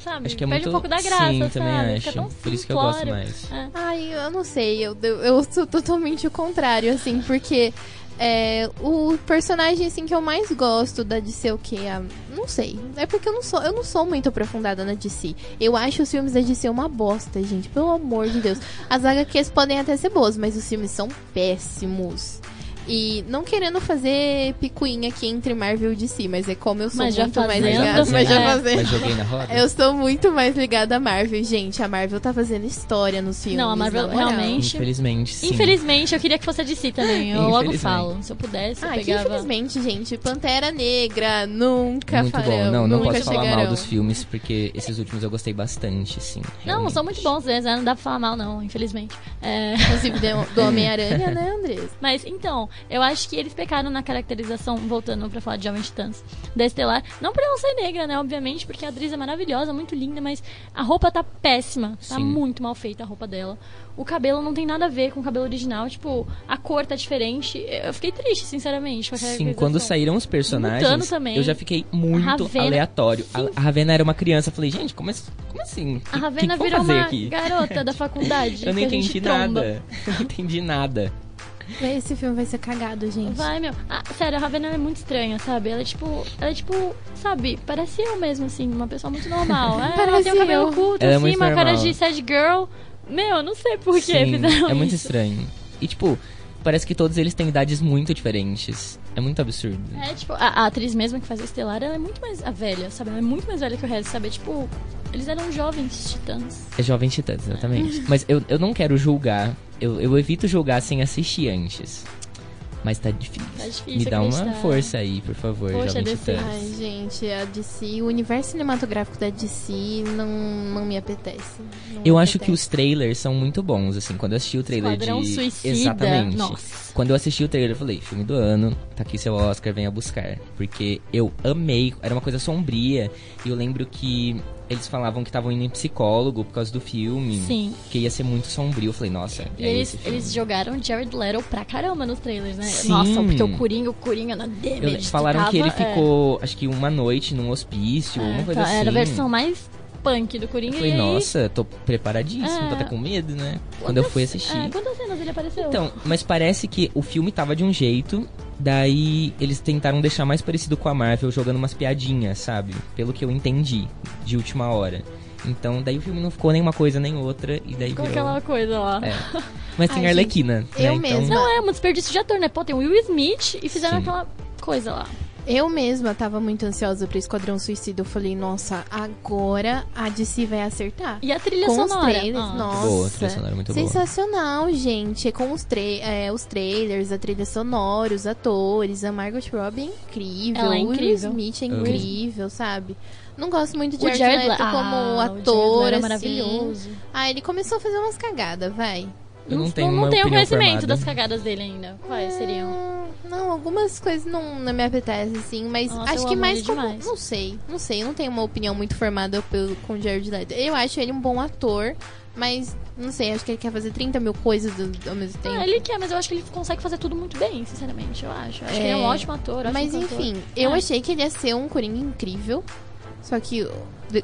[0.09, 0.26] sabe?
[0.26, 0.68] Acho que é Perde muito...
[0.68, 1.52] um pouco da graça, Sim, sabe?
[1.52, 2.12] também Fica acho.
[2.12, 3.52] tão Por isso que eu gosto mais.
[3.52, 3.68] É.
[3.74, 4.86] Ai, eu não sei.
[4.86, 7.72] Eu, eu, eu sou totalmente o contrário, assim, porque
[8.18, 12.02] é, o personagem assim que eu mais gosto da DC o que a
[12.34, 12.78] não sei.
[12.96, 15.34] É porque eu não sou, eu não sou muito aprofundada na DC.
[15.61, 18.59] Eu acho os filmes da DC uma bosta, gente, pelo amor de Deus.
[18.88, 22.40] As HQs podem até ser boas, mas os filmes são péssimos.
[22.89, 27.05] E não querendo fazer picuinha aqui entre Marvel e DC, mas é como eu sou
[27.05, 28.45] Mas já muito mais ligada, mas já é.
[28.47, 28.76] fazendo.
[28.76, 29.55] Mas joguei na roda?
[29.55, 31.82] Eu sou muito mais ligada a Marvel, gente.
[31.82, 33.59] A Marvel tá fazendo história nos filmes.
[33.61, 35.51] Não, a Marvel realmente- Infelizmente, sim.
[35.53, 37.32] Infelizmente, eu queria que fosse a DC também.
[37.32, 38.16] Eu logo falo.
[38.22, 39.22] Se eu pudesse, eu Ah, que pegava.
[39.28, 42.64] infelizmente, gente, Pantera Negra nunca Muito farão, bom.
[42.70, 43.62] Não, não nunca posso falar chegarão.
[43.64, 46.41] mal dos filmes, porque esses últimos eu gostei bastante, sim.
[46.64, 47.61] Não, são muito bons, né?
[47.61, 49.14] Não dá pra falar mal, não, infelizmente.
[49.43, 51.91] É, Inclusive do, do Homem-Aranha, né, Andrés?
[52.01, 56.22] Mas então, Eu acho que eles pecaram na caracterização, voltando pra falar de Jovem Titãs,
[56.55, 57.03] da Estelar.
[57.20, 58.18] Não por ela ser negra, né?
[58.18, 60.43] Obviamente, porque a atriz é maravilhosa, muito linda, mas
[60.74, 61.99] a roupa tá péssima.
[62.09, 62.24] Tá Sim.
[62.24, 63.59] muito mal feita a roupa dela.
[63.97, 65.89] O cabelo não tem nada a ver com o cabelo original.
[65.89, 67.59] Tipo, a cor tá diferente.
[67.68, 71.37] Eu fiquei triste, sinceramente, Sim, quando saíram os personagens, também.
[71.37, 73.26] eu já fiquei muito Ravena- aleatório.
[73.35, 73.49] A, Sim.
[73.57, 76.01] a Ravena era uma criança, eu falei, gente, como, assim- como assim?
[76.12, 77.29] A Ravena que que virou uma aqui?
[77.29, 78.64] garota da faculdade.
[78.68, 79.39] Eu não entendi tromba.
[79.49, 79.83] nada.
[80.07, 81.12] Eu não entendi nada.
[81.82, 83.34] Esse filme vai ser cagado, gente.
[83.36, 83.72] Vai, meu.
[83.88, 85.68] Ah, sério, a Ravena é muito estranha, sabe?
[85.70, 86.24] Ela é tipo.
[86.40, 89.78] Ela é tipo, sabe, parece eu mesmo, assim, uma pessoa muito normal.
[89.80, 91.84] É, ela Parece tem o cabelo curto, Ela é assim, muito uma cara normal.
[91.84, 92.64] de sad girl.
[93.08, 95.06] Meu, eu não sei por que fizeram é muito isso.
[95.06, 95.46] estranho.
[95.80, 96.18] E tipo,
[96.62, 98.98] parece que todos eles têm idades muito diferentes.
[99.14, 99.78] É muito absurdo.
[100.02, 102.50] É, tipo, a, a atriz mesmo que faz a Estelar, ela é muito mais a
[102.50, 103.10] velha, sabe?
[103.10, 104.30] Ela é muito mais velha que o resto, sabe?
[104.30, 104.68] Tipo,
[105.12, 106.66] eles eram jovens titãs.
[106.78, 108.04] É Jovem Titãs, exatamente.
[108.08, 109.54] Mas eu, eu não quero julgar.
[109.81, 112.05] Eu, eu evito julgar sem assistir antes.
[112.85, 113.43] Mas tá difícil.
[113.59, 114.61] Tá difícil Me dá uma acreditar.
[114.62, 116.16] força aí, por favor, Poxa, Jovem DC.
[116.16, 116.45] Titãs.
[116.47, 121.61] Ai, gente, a DC, o universo cinematográfico da DC não, não me apetece.
[121.93, 122.53] Não Eu me acho que apetece.
[122.53, 124.16] os trailers são muito bons, assim.
[124.16, 125.35] Quando eu assisti o trailer Esquadrão de.
[125.35, 125.74] Suicida.
[125.74, 126.37] Exatamente.
[126.37, 126.95] Nossa.
[126.95, 129.91] Quando eu assisti o trailer, eu falei, filme do ano, tá aqui seu Oscar, venha
[129.91, 130.39] buscar.
[130.57, 133.11] Porque eu amei, era uma coisa sombria.
[133.45, 137.38] E eu lembro que eles falavam que estavam indo em psicólogo por causa do filme.
[137.38, 137.74] Sim.
[137.90, 138.90] Que ia ser muito sombrio.
[138.90, 142.64] Eu falei, nossa, E é eles, eles jogaram Jared Leto pra caramba nos trailers, né?
[142.64, 142.88] Sim.
[142.88, 145.08] Nossa, porque o Coringa, o Coringa na Damage.
[145.10, 148.74] falaram que ele é, ficou, acho que uma noite num hospício, é, uma coisa assim.
[148.74, 149.70] Era a versão mais
[150.02, 150.74] punk do Coringa.
[150.74, 152.68] Eu falei, aí, nossa, tô preparadíssimo, É.
[152.68, 153.58] tô até com medo, né?
[153.80, 154.56] Quando eu fui assistir.
[154.56, 155.68] É, quantas cenas ele apareceu?
[155.68, 158.28] Então, mas parece que o filme tava de um jeito,
[158.59, 162.74] daí eles tentaram deixar mais parecido com a Marvel, jogando umas piadinhas, sabe?
[162.96, 163.88] Pelo que eu entendi,
[164.24, 165.02] de última hora.
[165.44, 168.09] Então, daí o filme não ficou nem uma coisa nem outra, e daí Com virou...
[168.11, 169.00] aquela coisa lá.
[169.02, 169.14] É.
[169.78, 170.88] Mas tem Ai, Arlequina, gente, né?
[170.88, 172.48] eu então, mesma- Não, é um desperdício de ator, né?
[172.48, 174.02] Pô, tem o Will Smith e fizeram Sim.
[174.02, 174.26] aquela
[174.61, 175.06] coisa lá.
[175.51, 178.03] Eu mesma tava muito ansiosa pro Esquadrão Suicida.
[178.03, 181.18] Eu falei, nossa, agora a DC vai acertar.
[181.22, 182.11] E a trilha com os sonora?
[182.11, 182.53] trailers, Ah.
[182.55, 182.86] nossa.
[182.86, 183.86] Boa, a trilha sonora é muito boa.
[183.86, 185.32] Sensacional, gente.
[185.32, 189.84] Com os, tra é, os trailers, a trilha sonora, os atores, a Margot Robbie é
[189.86, 190.64] incrível.
[190.64, 191.30] Ela é O Will incrível.
[191.30, 192.94] Smith é incrível, sabe?
[193.34, 195.94] Não gosto muito de Jared, Jared Leto Le- como ah, o Jared ator, Leto é
[195.94, 196.03] assim.
[196.03, 196.90] maravilhoso.
[197.14, 199.09] Ah, ele começou a fazer umas cagadas, vai.
[199.49, 200.86] Eu não tenho não uma tenho conhecimento formada.
[200.86, 201.99] das cagadas dele ainda.
[202.07, 202.70] Quais seriam?
[202.70, 206.80] Hum, Não, algumas coisas não, não me apetecem, assim, mas Nossa, acho que mais como.
[206.80, 207.05] demais.
[207.05, 210.30] Não sei, não sei, eu não tenho uma opinião muito formada pelo, com o Jared
[210.30, 210.53] Leto.
[210.53, 211.94] Eu acho ele um bom ator,
[212.36, 215.57] mas não sei, acho que ele quer fazer 30 mil coisas do- ao mesmo tempo.
[215.59, 218.30] Ah, ele quer, mas eu acho que ele consegue fazer tudo muito bem, sinceramente, eu
[218.30, 218.64] acho.
[218.64, 220.03] Acho que ele é um É, ótimo ator, ótimo Mas cantor.
[220.20, 220.74] enfim, eu É.
[220.78, 222.62] achei que ele ia ser um Coringa incrível.
[223.22, 223.66] Só que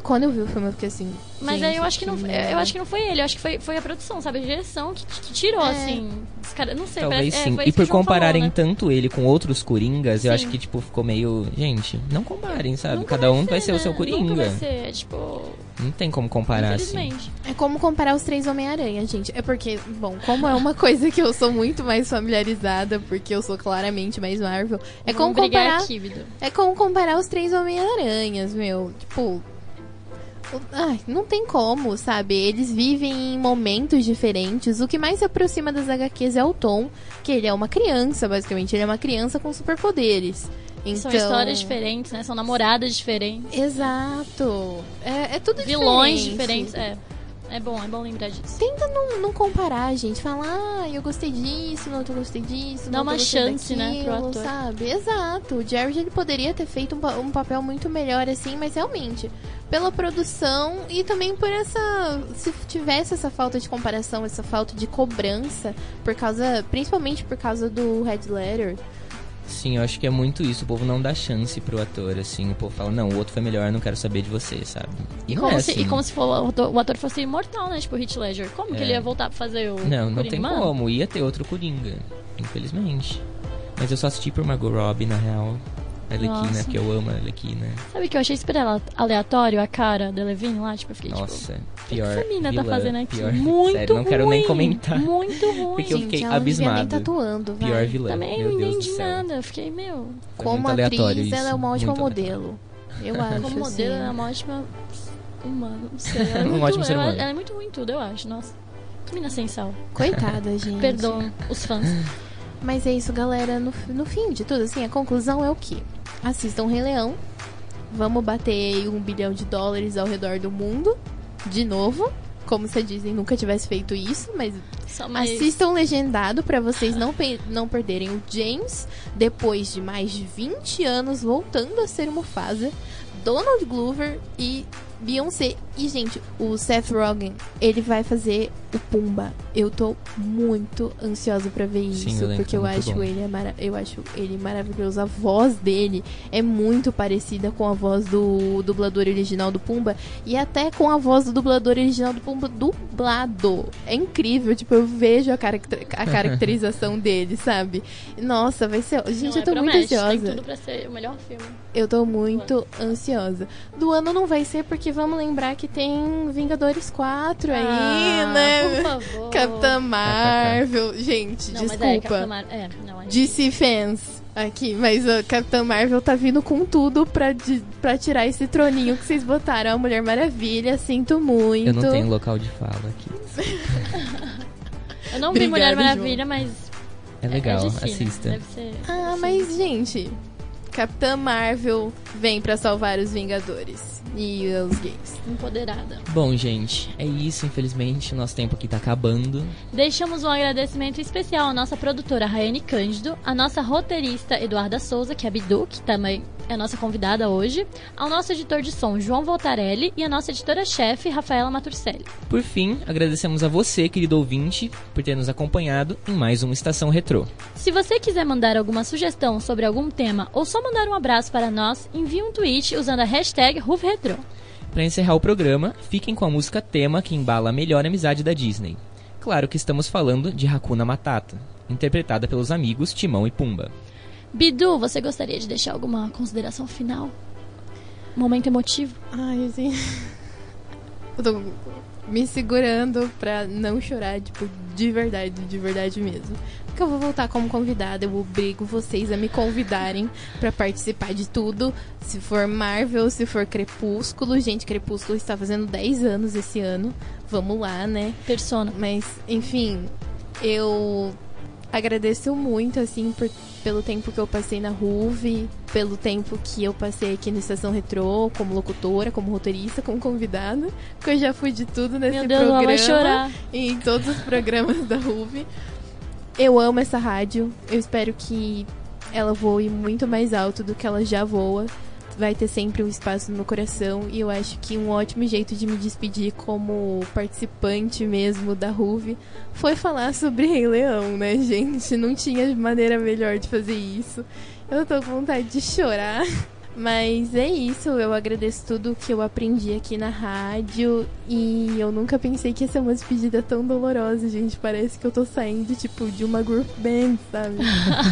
[0.03, 1.12] quando eu vi o filme eu fiquei assim.
[1.41, 2.51] Mas aí eu acho que não foi, merda.
[2.53, 4.39] eu acho que não foi ele, eu acho que foi, foi a produção, sabe?
[4.39, 5.70] A direção que, que tirou, É.
[5.70, 6.11] assim.
[6.43, 7.55] Os cara, não sei, Talvez parece, é, sim.
[7.57, 8.53] foi e que por o compararem falou, né?
[8.74, 10.35] tanto ele com outros Coringas, eu Sim.
[10.35, 11.47] acho que, tipo, ficou meio...
[11.57, 12.97] Gente, não comparem, sabe?
[12.97, 13.80] Nunca Cada um vai ser, o né?
[13.80, 14.35] seu Nunca Coringa.
[14.35, 15.43] vai ser, é, tipo,
[15.80, 16.97] Não tem como comparar, assim.
[16.97, 17.30] infelizmente.
[17.49, 19.32] É como comparar os três Homem-Aranha, gente.
[19.35, 23.43] É porque, bom, como é uma coisa que eu sou muito mais familiarizada, porque eu
[23.43, 25.85] sou claramente mais Marvel, é como Vamos brigar comparar.
[25.85, 26.12] aqui.
[26.41, 28.93] É como comparar os três Homem-Aranhas, meu.
[28.99, 29.43] Tipo.
[30.72, 32.34] Ai, não tem como, sabe?
[32.34, 34.80] Eles vivem em momentos diferentes.
[34.80, 36.90] O que mais se aproxima das HQs é o Tom,
[37.22, 38.74] que ele é uma criança, basicamente.
[38.74, 40.49] Ele é uma criança com superpoderes.
[40.84, 41.11] Então...
[41.11, 42.22] São histórias diferentes, né?
[42.22, 43.59] São namoradas diferentes.
[43.59, 44.84] Exato.
[45.03, 46.66] É, é tudo Vilões diferente.
[46.66, 46.97] diferentes, é.
[47.55, 48.59] É bom, é bom lembrar disso.
[48.59, 50.21] Tenta não, não comparar, gente.
[50.21, 52.91] Falar, ah, eu gostei disso, não eu gostei disso.
[52.91, 54.43] Dá não uma chance, né, pro daquilo, ator.
[54.43, 54.91] Sabe?
[54.91, 55.55] Exato.
[55.55, 59.31] O Jared ele poderia ter feito um, um papel muito melhor assim, mas realmente,
[59.71, 62.25] pela produção e também por essa.
[62.35, 66.65] Se tivesse essa falta de comparação, essa falta de cobrança, por causa.
[66.73, 68.77] Principalmente por causa do Red Letter.
[69.47, 70.64] Sim, eu acho que é muito isso.
[70.64, 72.51] O povo não dá chance pro ator, assim.
[72.51, 74.88] O povo fala, não, o outro foi melhor, não quero saber de você, sabe?
[75.28, 75.80] E Como é se, assim.
[75.80, 77.78] E como se for, o ator- fosse imortal, né?
[77.78, 78.49] Tipo o Heath Ledger.
[78.51, 78.82] Como que É.
[78.84, 80.30] ele ia voltar pra fazer o Não, não Coringa?
[80.30, 80.88] tem como.
[80.88, 81.97] Ia ter outro Coringa,
[82.38, 83.20] infelizmente.
[83.78, 85.57] Mas eu só assisti por Margot Robbie, na real.
[86.15, 86.65] Arlequina, Nossa.
[86.65, 87.67] porque eu amo a Arlequina.
[87.93, 90.77] Sabe que eu achei super ale- aleatório a cara da Levine lá?
[90.77, 91.21] Tipo, eu fiquei tipo...
[91.23, 92.07] Nossa, O que pior.
[92.19, 93.17] essa mina tá vilã, fazendo aqui?
[93.17, 93.33] Pior.
[93.33, 94.99] Muito Sério, não quero nem ruim, comentar.
[94.99, 95.75] Muito ruim.
[95.77, 96.89] Porque eu gente, fiquei ela não devia nem abismado.
[97.05, 97.69] tatuando, vai.
[97.71, 98.11] Pior vilã.
[98.11, 99.35] Também Meu não entendi nada.
[99.35, 100.09] Eu fiquei, meu...
[100.37, 102.59] Foi Como atriz, isso, ela é uma ótima modelo.
[103.03, 103.41] Eu acho.
[103.43, 103.83] Como modelo, assim.
[103.83, 104.65] ela é uma ótima.
[105.45, 106.23] Não sei.
[106.23, 107.19] Ela é Um muito, ótimo ser ela, humano.
[107.21, 108.29] ela é muito ruim em tudo, eu acho.
[108.29, 108.55] Nossa.
[109.07, 109.75] Que mina sem sal.
[109.93, 110.81] Coitada, gente.
[110.81, 111.87] Perdoam os fãs.
[112.62, 113.61] Mas é isso, galera.
[113.61, 115.83] No, no fim de tudo, assim, a conclusão é o que?
[116.25, 117.14] Assistam Rei Leão.
[117.93, 120.97] Vamos bater um bilhão de dólares ao redor do mundo.
[121.47, 122.11] De novo.
[122.47, 124.53] Como se a Disney nunca tivesse feito isso, mas
[124.87, 125.31] Só mais...
[125.31, 130.85] Assistam legendado pra vocês não, pe- não perderem o James, depois de mais de 20
[130.85, 132.70] anos voltando a ser Mufasa,
[133.25, 134.66] Donald Glover e
[135.01, 135.55] Beyoncé.
[135.76, 139.32] E, gente, o Seth Rogen, ele vai fazer o Pumba.
[139.55, 143.03] Eu tô muito ansiosa pra ver Sim, isso, elenco porque tá eu acho, bom.
[143.03, 145.01] ele é mara- eu acho ele maravilhoso.
[145.01, 150.36] A voz dele é muito parecida com a voz do dublador original do Pumba e
[150.36, 153.66] até com a voz do dublador original do Pumba dublado.
[153.86, 157.82] É incrível, tipo, eu vejo a, caracter- a caracterização dele, sabe?
[158.20, 159.03] Nossa, vai ser.
[159.12, 160.09] Gente, Não, eu tô é, muito ansiosa.
[160.09, 161.42] Tem tudo pra ser o melhor filme.
[161.74, 163.49] Eu tô muito ansiosa.
[163.76, 168.62] Do ano não vai ser porque vamos lembrar que tem Vingadores 4 aí, Ah, né?
[168.62, 169.30] Por favor.
[169.30, 170.95] Capitã Marvel.
[170.97, 172.09] Gente, Não, mas é, desculpa.
[172.09, 172.45] Capitã Mar...
[172.51, 177.32] É, não, gente- DC fans aqui, mas a Capitã Marvel tá vindo com tudo pra,
[177.32, 179.72] de- pra tirar esse troninho que vocês botaram.
[179.72, 181.68] A Mulher Maravilha, sinto muito.
[181.68, 183.11] Eu não tenho local de fala aqui.
[185.12, 186.51] Eu não vi Mulher Maravilha, mas.
[187.22, 187.76] É legal, é né?
[187.84, 188.30] assista.
[188.30, 188.74] Deve ser.
[188.88, 190.11] Ah, mas, gente,
[190.75, 195.20] Capitã Marvel vem pra salvar os Vingadores e os gays.
[195.25, 196.01] Empoderada.
[196.11, 197.47] Bom, gente, é isso.
[197.47, 199.47] Infelizmente, o nosso tempo aqui tá acabando.
[199.72, 205.27] Deixamos um agradecimento especial à nossa produtora Raiane Cândido, à nossa roteirista Eduarda Souza, que
[205.27, 207.66] é a Bidu, que também é a nossa convidada hoje,
[207.97, 212.05] ao nosso editor de som João Voltarelli e à nossa editora-chefe Rafaela Maturcelli.
[212.28, 216.90] Por fim, agradecemos a você, querido ouvinte, por ter nos acompanhado em mais uma Estação
[216.90, 217.26] Retrô.
[217.55, 221.51] Se você quiser mandar alguma sugestão sobre algum tema ou só mandar um abraço para
[221.51, 224.18] nós, envie um tweet usando a hashtag RufRetro.
[224.72, 228.32] Para encerrar o programa, fiquem com a música tema que embala a melhor amizade da
[228.32, 228.76] Disney.
[229.20, 231.38] Claro que estamos falando de Hakuna Matata,
[231.70, 233.70] interpretada pelos amigos Timão e Pumba.
[234.35, 237.09] Bidu, você gostaria de deixar alguma consideração final?
[238.16, 238.95] Momento emotivo?
[239.12, 239.72] Ai, assim.
[241.16, 241.41] Eu tô
[242.09, 246.37] me segurando pra não chorar, tipo, de verdade, de verdade mesmo.
[246.66, 250.11] Porque eu vou voltar como convidada, eu obrigo vocês a me convidarem
[250.41, 251.72] pra participar de tudo.
[252.01, 254.39] Se for Marvel, se for Crepúsculo.
[254.41, 256.93] Gente, Crepúsculo está fazendo 10 anos esse ano.
[257.30, 258.12] Vamos lá, né?
[258.26, 258.72] Persona.
[258.76, 259.85] Mas, enfim,
[260.43, 261.14] eu
[261.72, 263.30] agradeço muito, assim, por-
[263.65, 267.73] pelo tempo que eu passei na RUV, pelo tempo que eu passei aqui no Estação
[267.73, 272.29] Retrô, como locutora, como roteirista, como convidada, porque eu já fui de tudo nesse Meu
[272.29, 273.31] Deus, programa vai chorar.
[273.51, 275.47] e em todos os programas da RUV.
[276.39, 278.67] Eu amo essa rádio, eu espero que
[279.12, 281.65] ela voe muito mais alto do que ela já voa.
[282.17, 285.55] Vai ter sempre um espaço no meu coração e eu acho que um ótimo jeito
[285.55, 289.17] de me despedir como participante mesmo da RUV
[289.53, 291.97] foi falar sobre Rei Leão, né, gente?
[291.97, 294.25] Não tinha maneira melhor de fazer isso.
[294.71, 296.25] Eu tô com vontade de chorar.
[296.77, 302.18] Mas é isso, eu agradeço tudo que eu aprendi aqui na rádio e eu nunca
[302.18, 304.57] pensei que ia ser uma despedida tão dolorosa, gente.
[304.57, 307.57] Parece que eu tô saindo, tipo, de uma group band, sabe?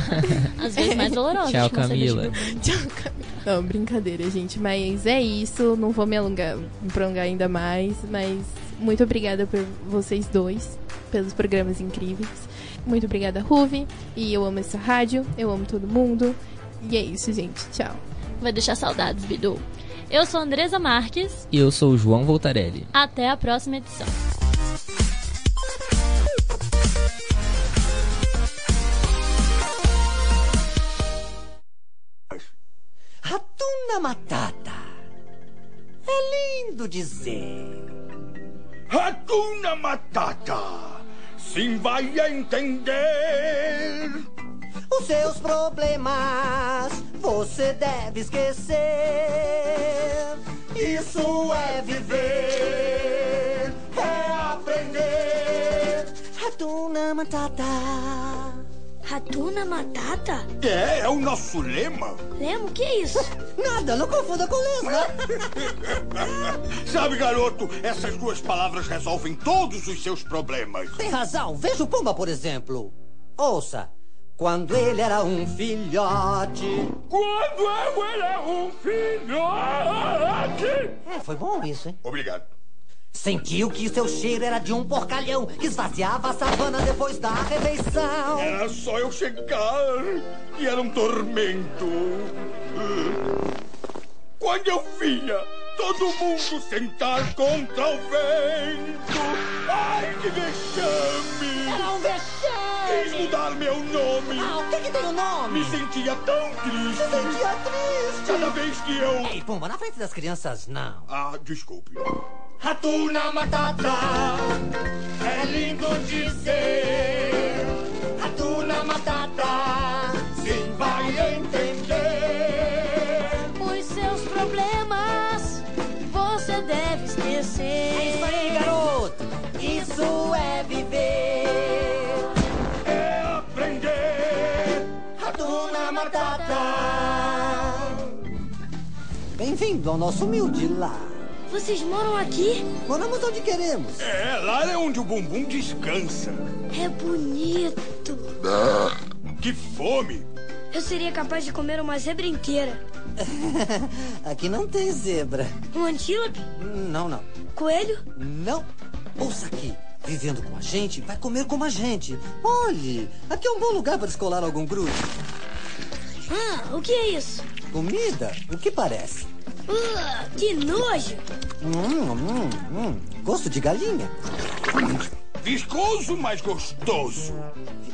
[0.65, 1.51] Às vezes mais dolorosa.
[1.51, 2.31] Tchau, tipo, Camila.
[2.63, 3.23] Tchau, Camila.
[3.45, 4.61] Não, brincadeira, gente.
[4.61, 7.95] Mas é isso, não vou me alongar, me prolongar ainda mais.
[8.09, 8.41] Mas
[8.79, 10.79] muito obrigada por vocês dois,
[11.11, 12.29] pelos programas incríveis.
[12.87, 13.89] Muito obrigada, Ruve.
[14.17, 16.33] E eu amo essa rádio, eu amo todo mundo.
[16.89, 17.69] E é isso, gente.
[17.73, 17.97] Tchau.
[18.43, 19.57] Vai deixar saudades, Bidu.
[20.11, 21.47] Eu sou Andresa Marques.
[21.53, 22.85] E eu sou o João Voltarelli.
[22.93, 24.07] Até a próxima edição.
[33.23, 34.73] Ratuna Matata.
[36.07, 37.87] É lindo dizer.
[38.89, 41.01] Hakuna Matata.
[41.39, 44.11] Sim, vai entender.
[44.99, 48.77] Os seus problemas você deve esquecer.
[50.77, 56.13] Isso é viver, é aprender.
[56.37, 57.63] Ratuna Matata.
[59.03, 60.47] Ratuna Matata?
[60.63, 62.15] É, é o nosso lema.
[62.39, 63.19] Lemo, que é isso?
[63.57, 65.07] Nada, não confunda com lesma.
[66.91, 70.95] Sabe, garoto, essas duas palavras resolvem todos os seus problemas.
[70.97, 71.57] Tem razão.
[71.57, 72.93] Veja o Pumba, por exemplo.
[73.37, 73.89] Ouça.
[74.37, 76.89] Quando ele era um filhote.
[77.09, 80.67] Quando eu era um filhote.
[81.07, 81.99] É, foi bom isso, hein?
[82.03, 82.45] Obrigado.
[83.13, 88.41] Sentiu que seu cheiro era de um porcalhão que esvaziava a savana depois da refeição.
[88.41, 90.03] Era só eu chegar
[90.59, 91.87] e era um tormento.
[94.39, 95.39] Quando eu via
[95.77, 99.21] todo mundo sentar contra o vento.
[99.69, 101.73] Ai, que vexame!
[101.73, 102.42] Era um vexame!
[103.19, 104.39] Mudar meu nome.
[104.41, 105.59] Ah, o que que tem o nome?
[105.59, 106.97] Me sentia tão triste.
[106.97, 108.27] Se sentia triste.
[108.27, 109.27] Cada vez que eu.
[109.27, 111.03] Ei, Pumba, na frente das crianças, não.
[111.09, 111.93] Ah, desculpe.
[112.59, 113.93] Ratuna Matata,
[115.25, 117.67] é lindo dizer.
[118.21, 119.92] Ratuna Matata,
[139.63, 141.01] Bem-vindo ao nosso humilde lar.
[141.49, 142.65] Vocês moram aqui?
[142.89, 144.01] Moramos onde queremos.
[144.01, 146.33] É, lá é onde o bumbum descansa.
[146.77, 148.19] É bonito.
[149.41, 150.27] Que fome!
[150.75, 152.85] Eu seria capaz de comer uma zebra inteira.
[154.29, 155.47] Aqui não tem zebra.
[155.77, 156.41] Um antílope?
[156.91, 157.23] Não, não.
[157.55, 158.01] Coelho?
[158.17, 158.65] Não.
[159.17, 159.73] Ouça aqui.
[160.05, 162.19] Vivendo com a gente, vai comer como a gente.
[162.43, 164.91] Olhe, aqui é um bom lugar para escolar algum grupo.
[166.29, 167.45] Ah, o que é isso?
[167.71, 168.33] Comida?
[168.53, 169.32] O que parece?
[169.69, 171.17] Uh, que nojo!
[171.63, 173.01] Hum, hum, hum.
[173.23, 174.11] Gosto de galinha.
[175.43, 177.35] Viscoso, mas gostoso.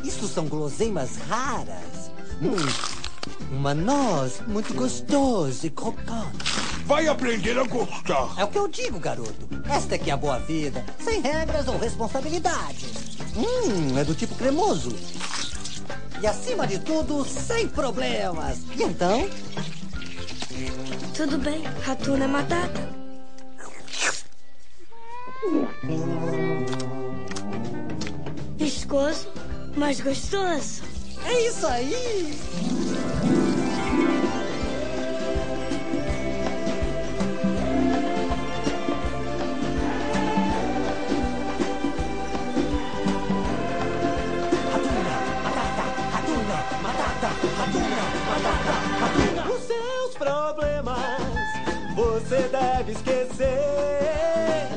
[0.04, 2.10] Isso são guloseimas raras.
[2.40, 2.56] Hum,
[3.50, 6.38] uma noz muito gostosa e crocante.
[6.86, 8.34] Vai aprender a gostar.
[8.38, 9.48] É o que eu digo, garoto.
[9.68, 13.18] Esta é que é a boa vida, sem regras ou responsabilidades.
[13.36, 14.94] Hum, é do tipo cremoso.
[16.20, 18.58] E acima de tudo, sem problemas.
[18.76, 19.28] E então?
[21.18, 22.88] Tudo bem, Ratuna Matata.
[28.56, 29.26] Viscoso,
[29.76, 30.84] mas gostoso.
[31.26, 32.38] É isso aí!
[47.58, 48.27] Os seus
[50.18, 50.98] problemas
[51.94, 54.68] você deve esquecer.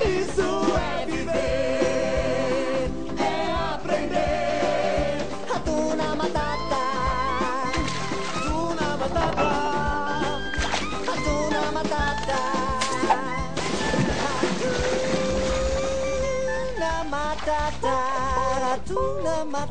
[0.00, 5.26] Isso é viver, é aprender.
[5.52, 6.84] Hatuna Matata!
[8.34, 9.48] Hakuna Matata.
[11.06, 12.40] Hatuna Matata!
[16.70, 17.94] Hatuna Matata!
[18.72, 19.70] Hatuna Matata!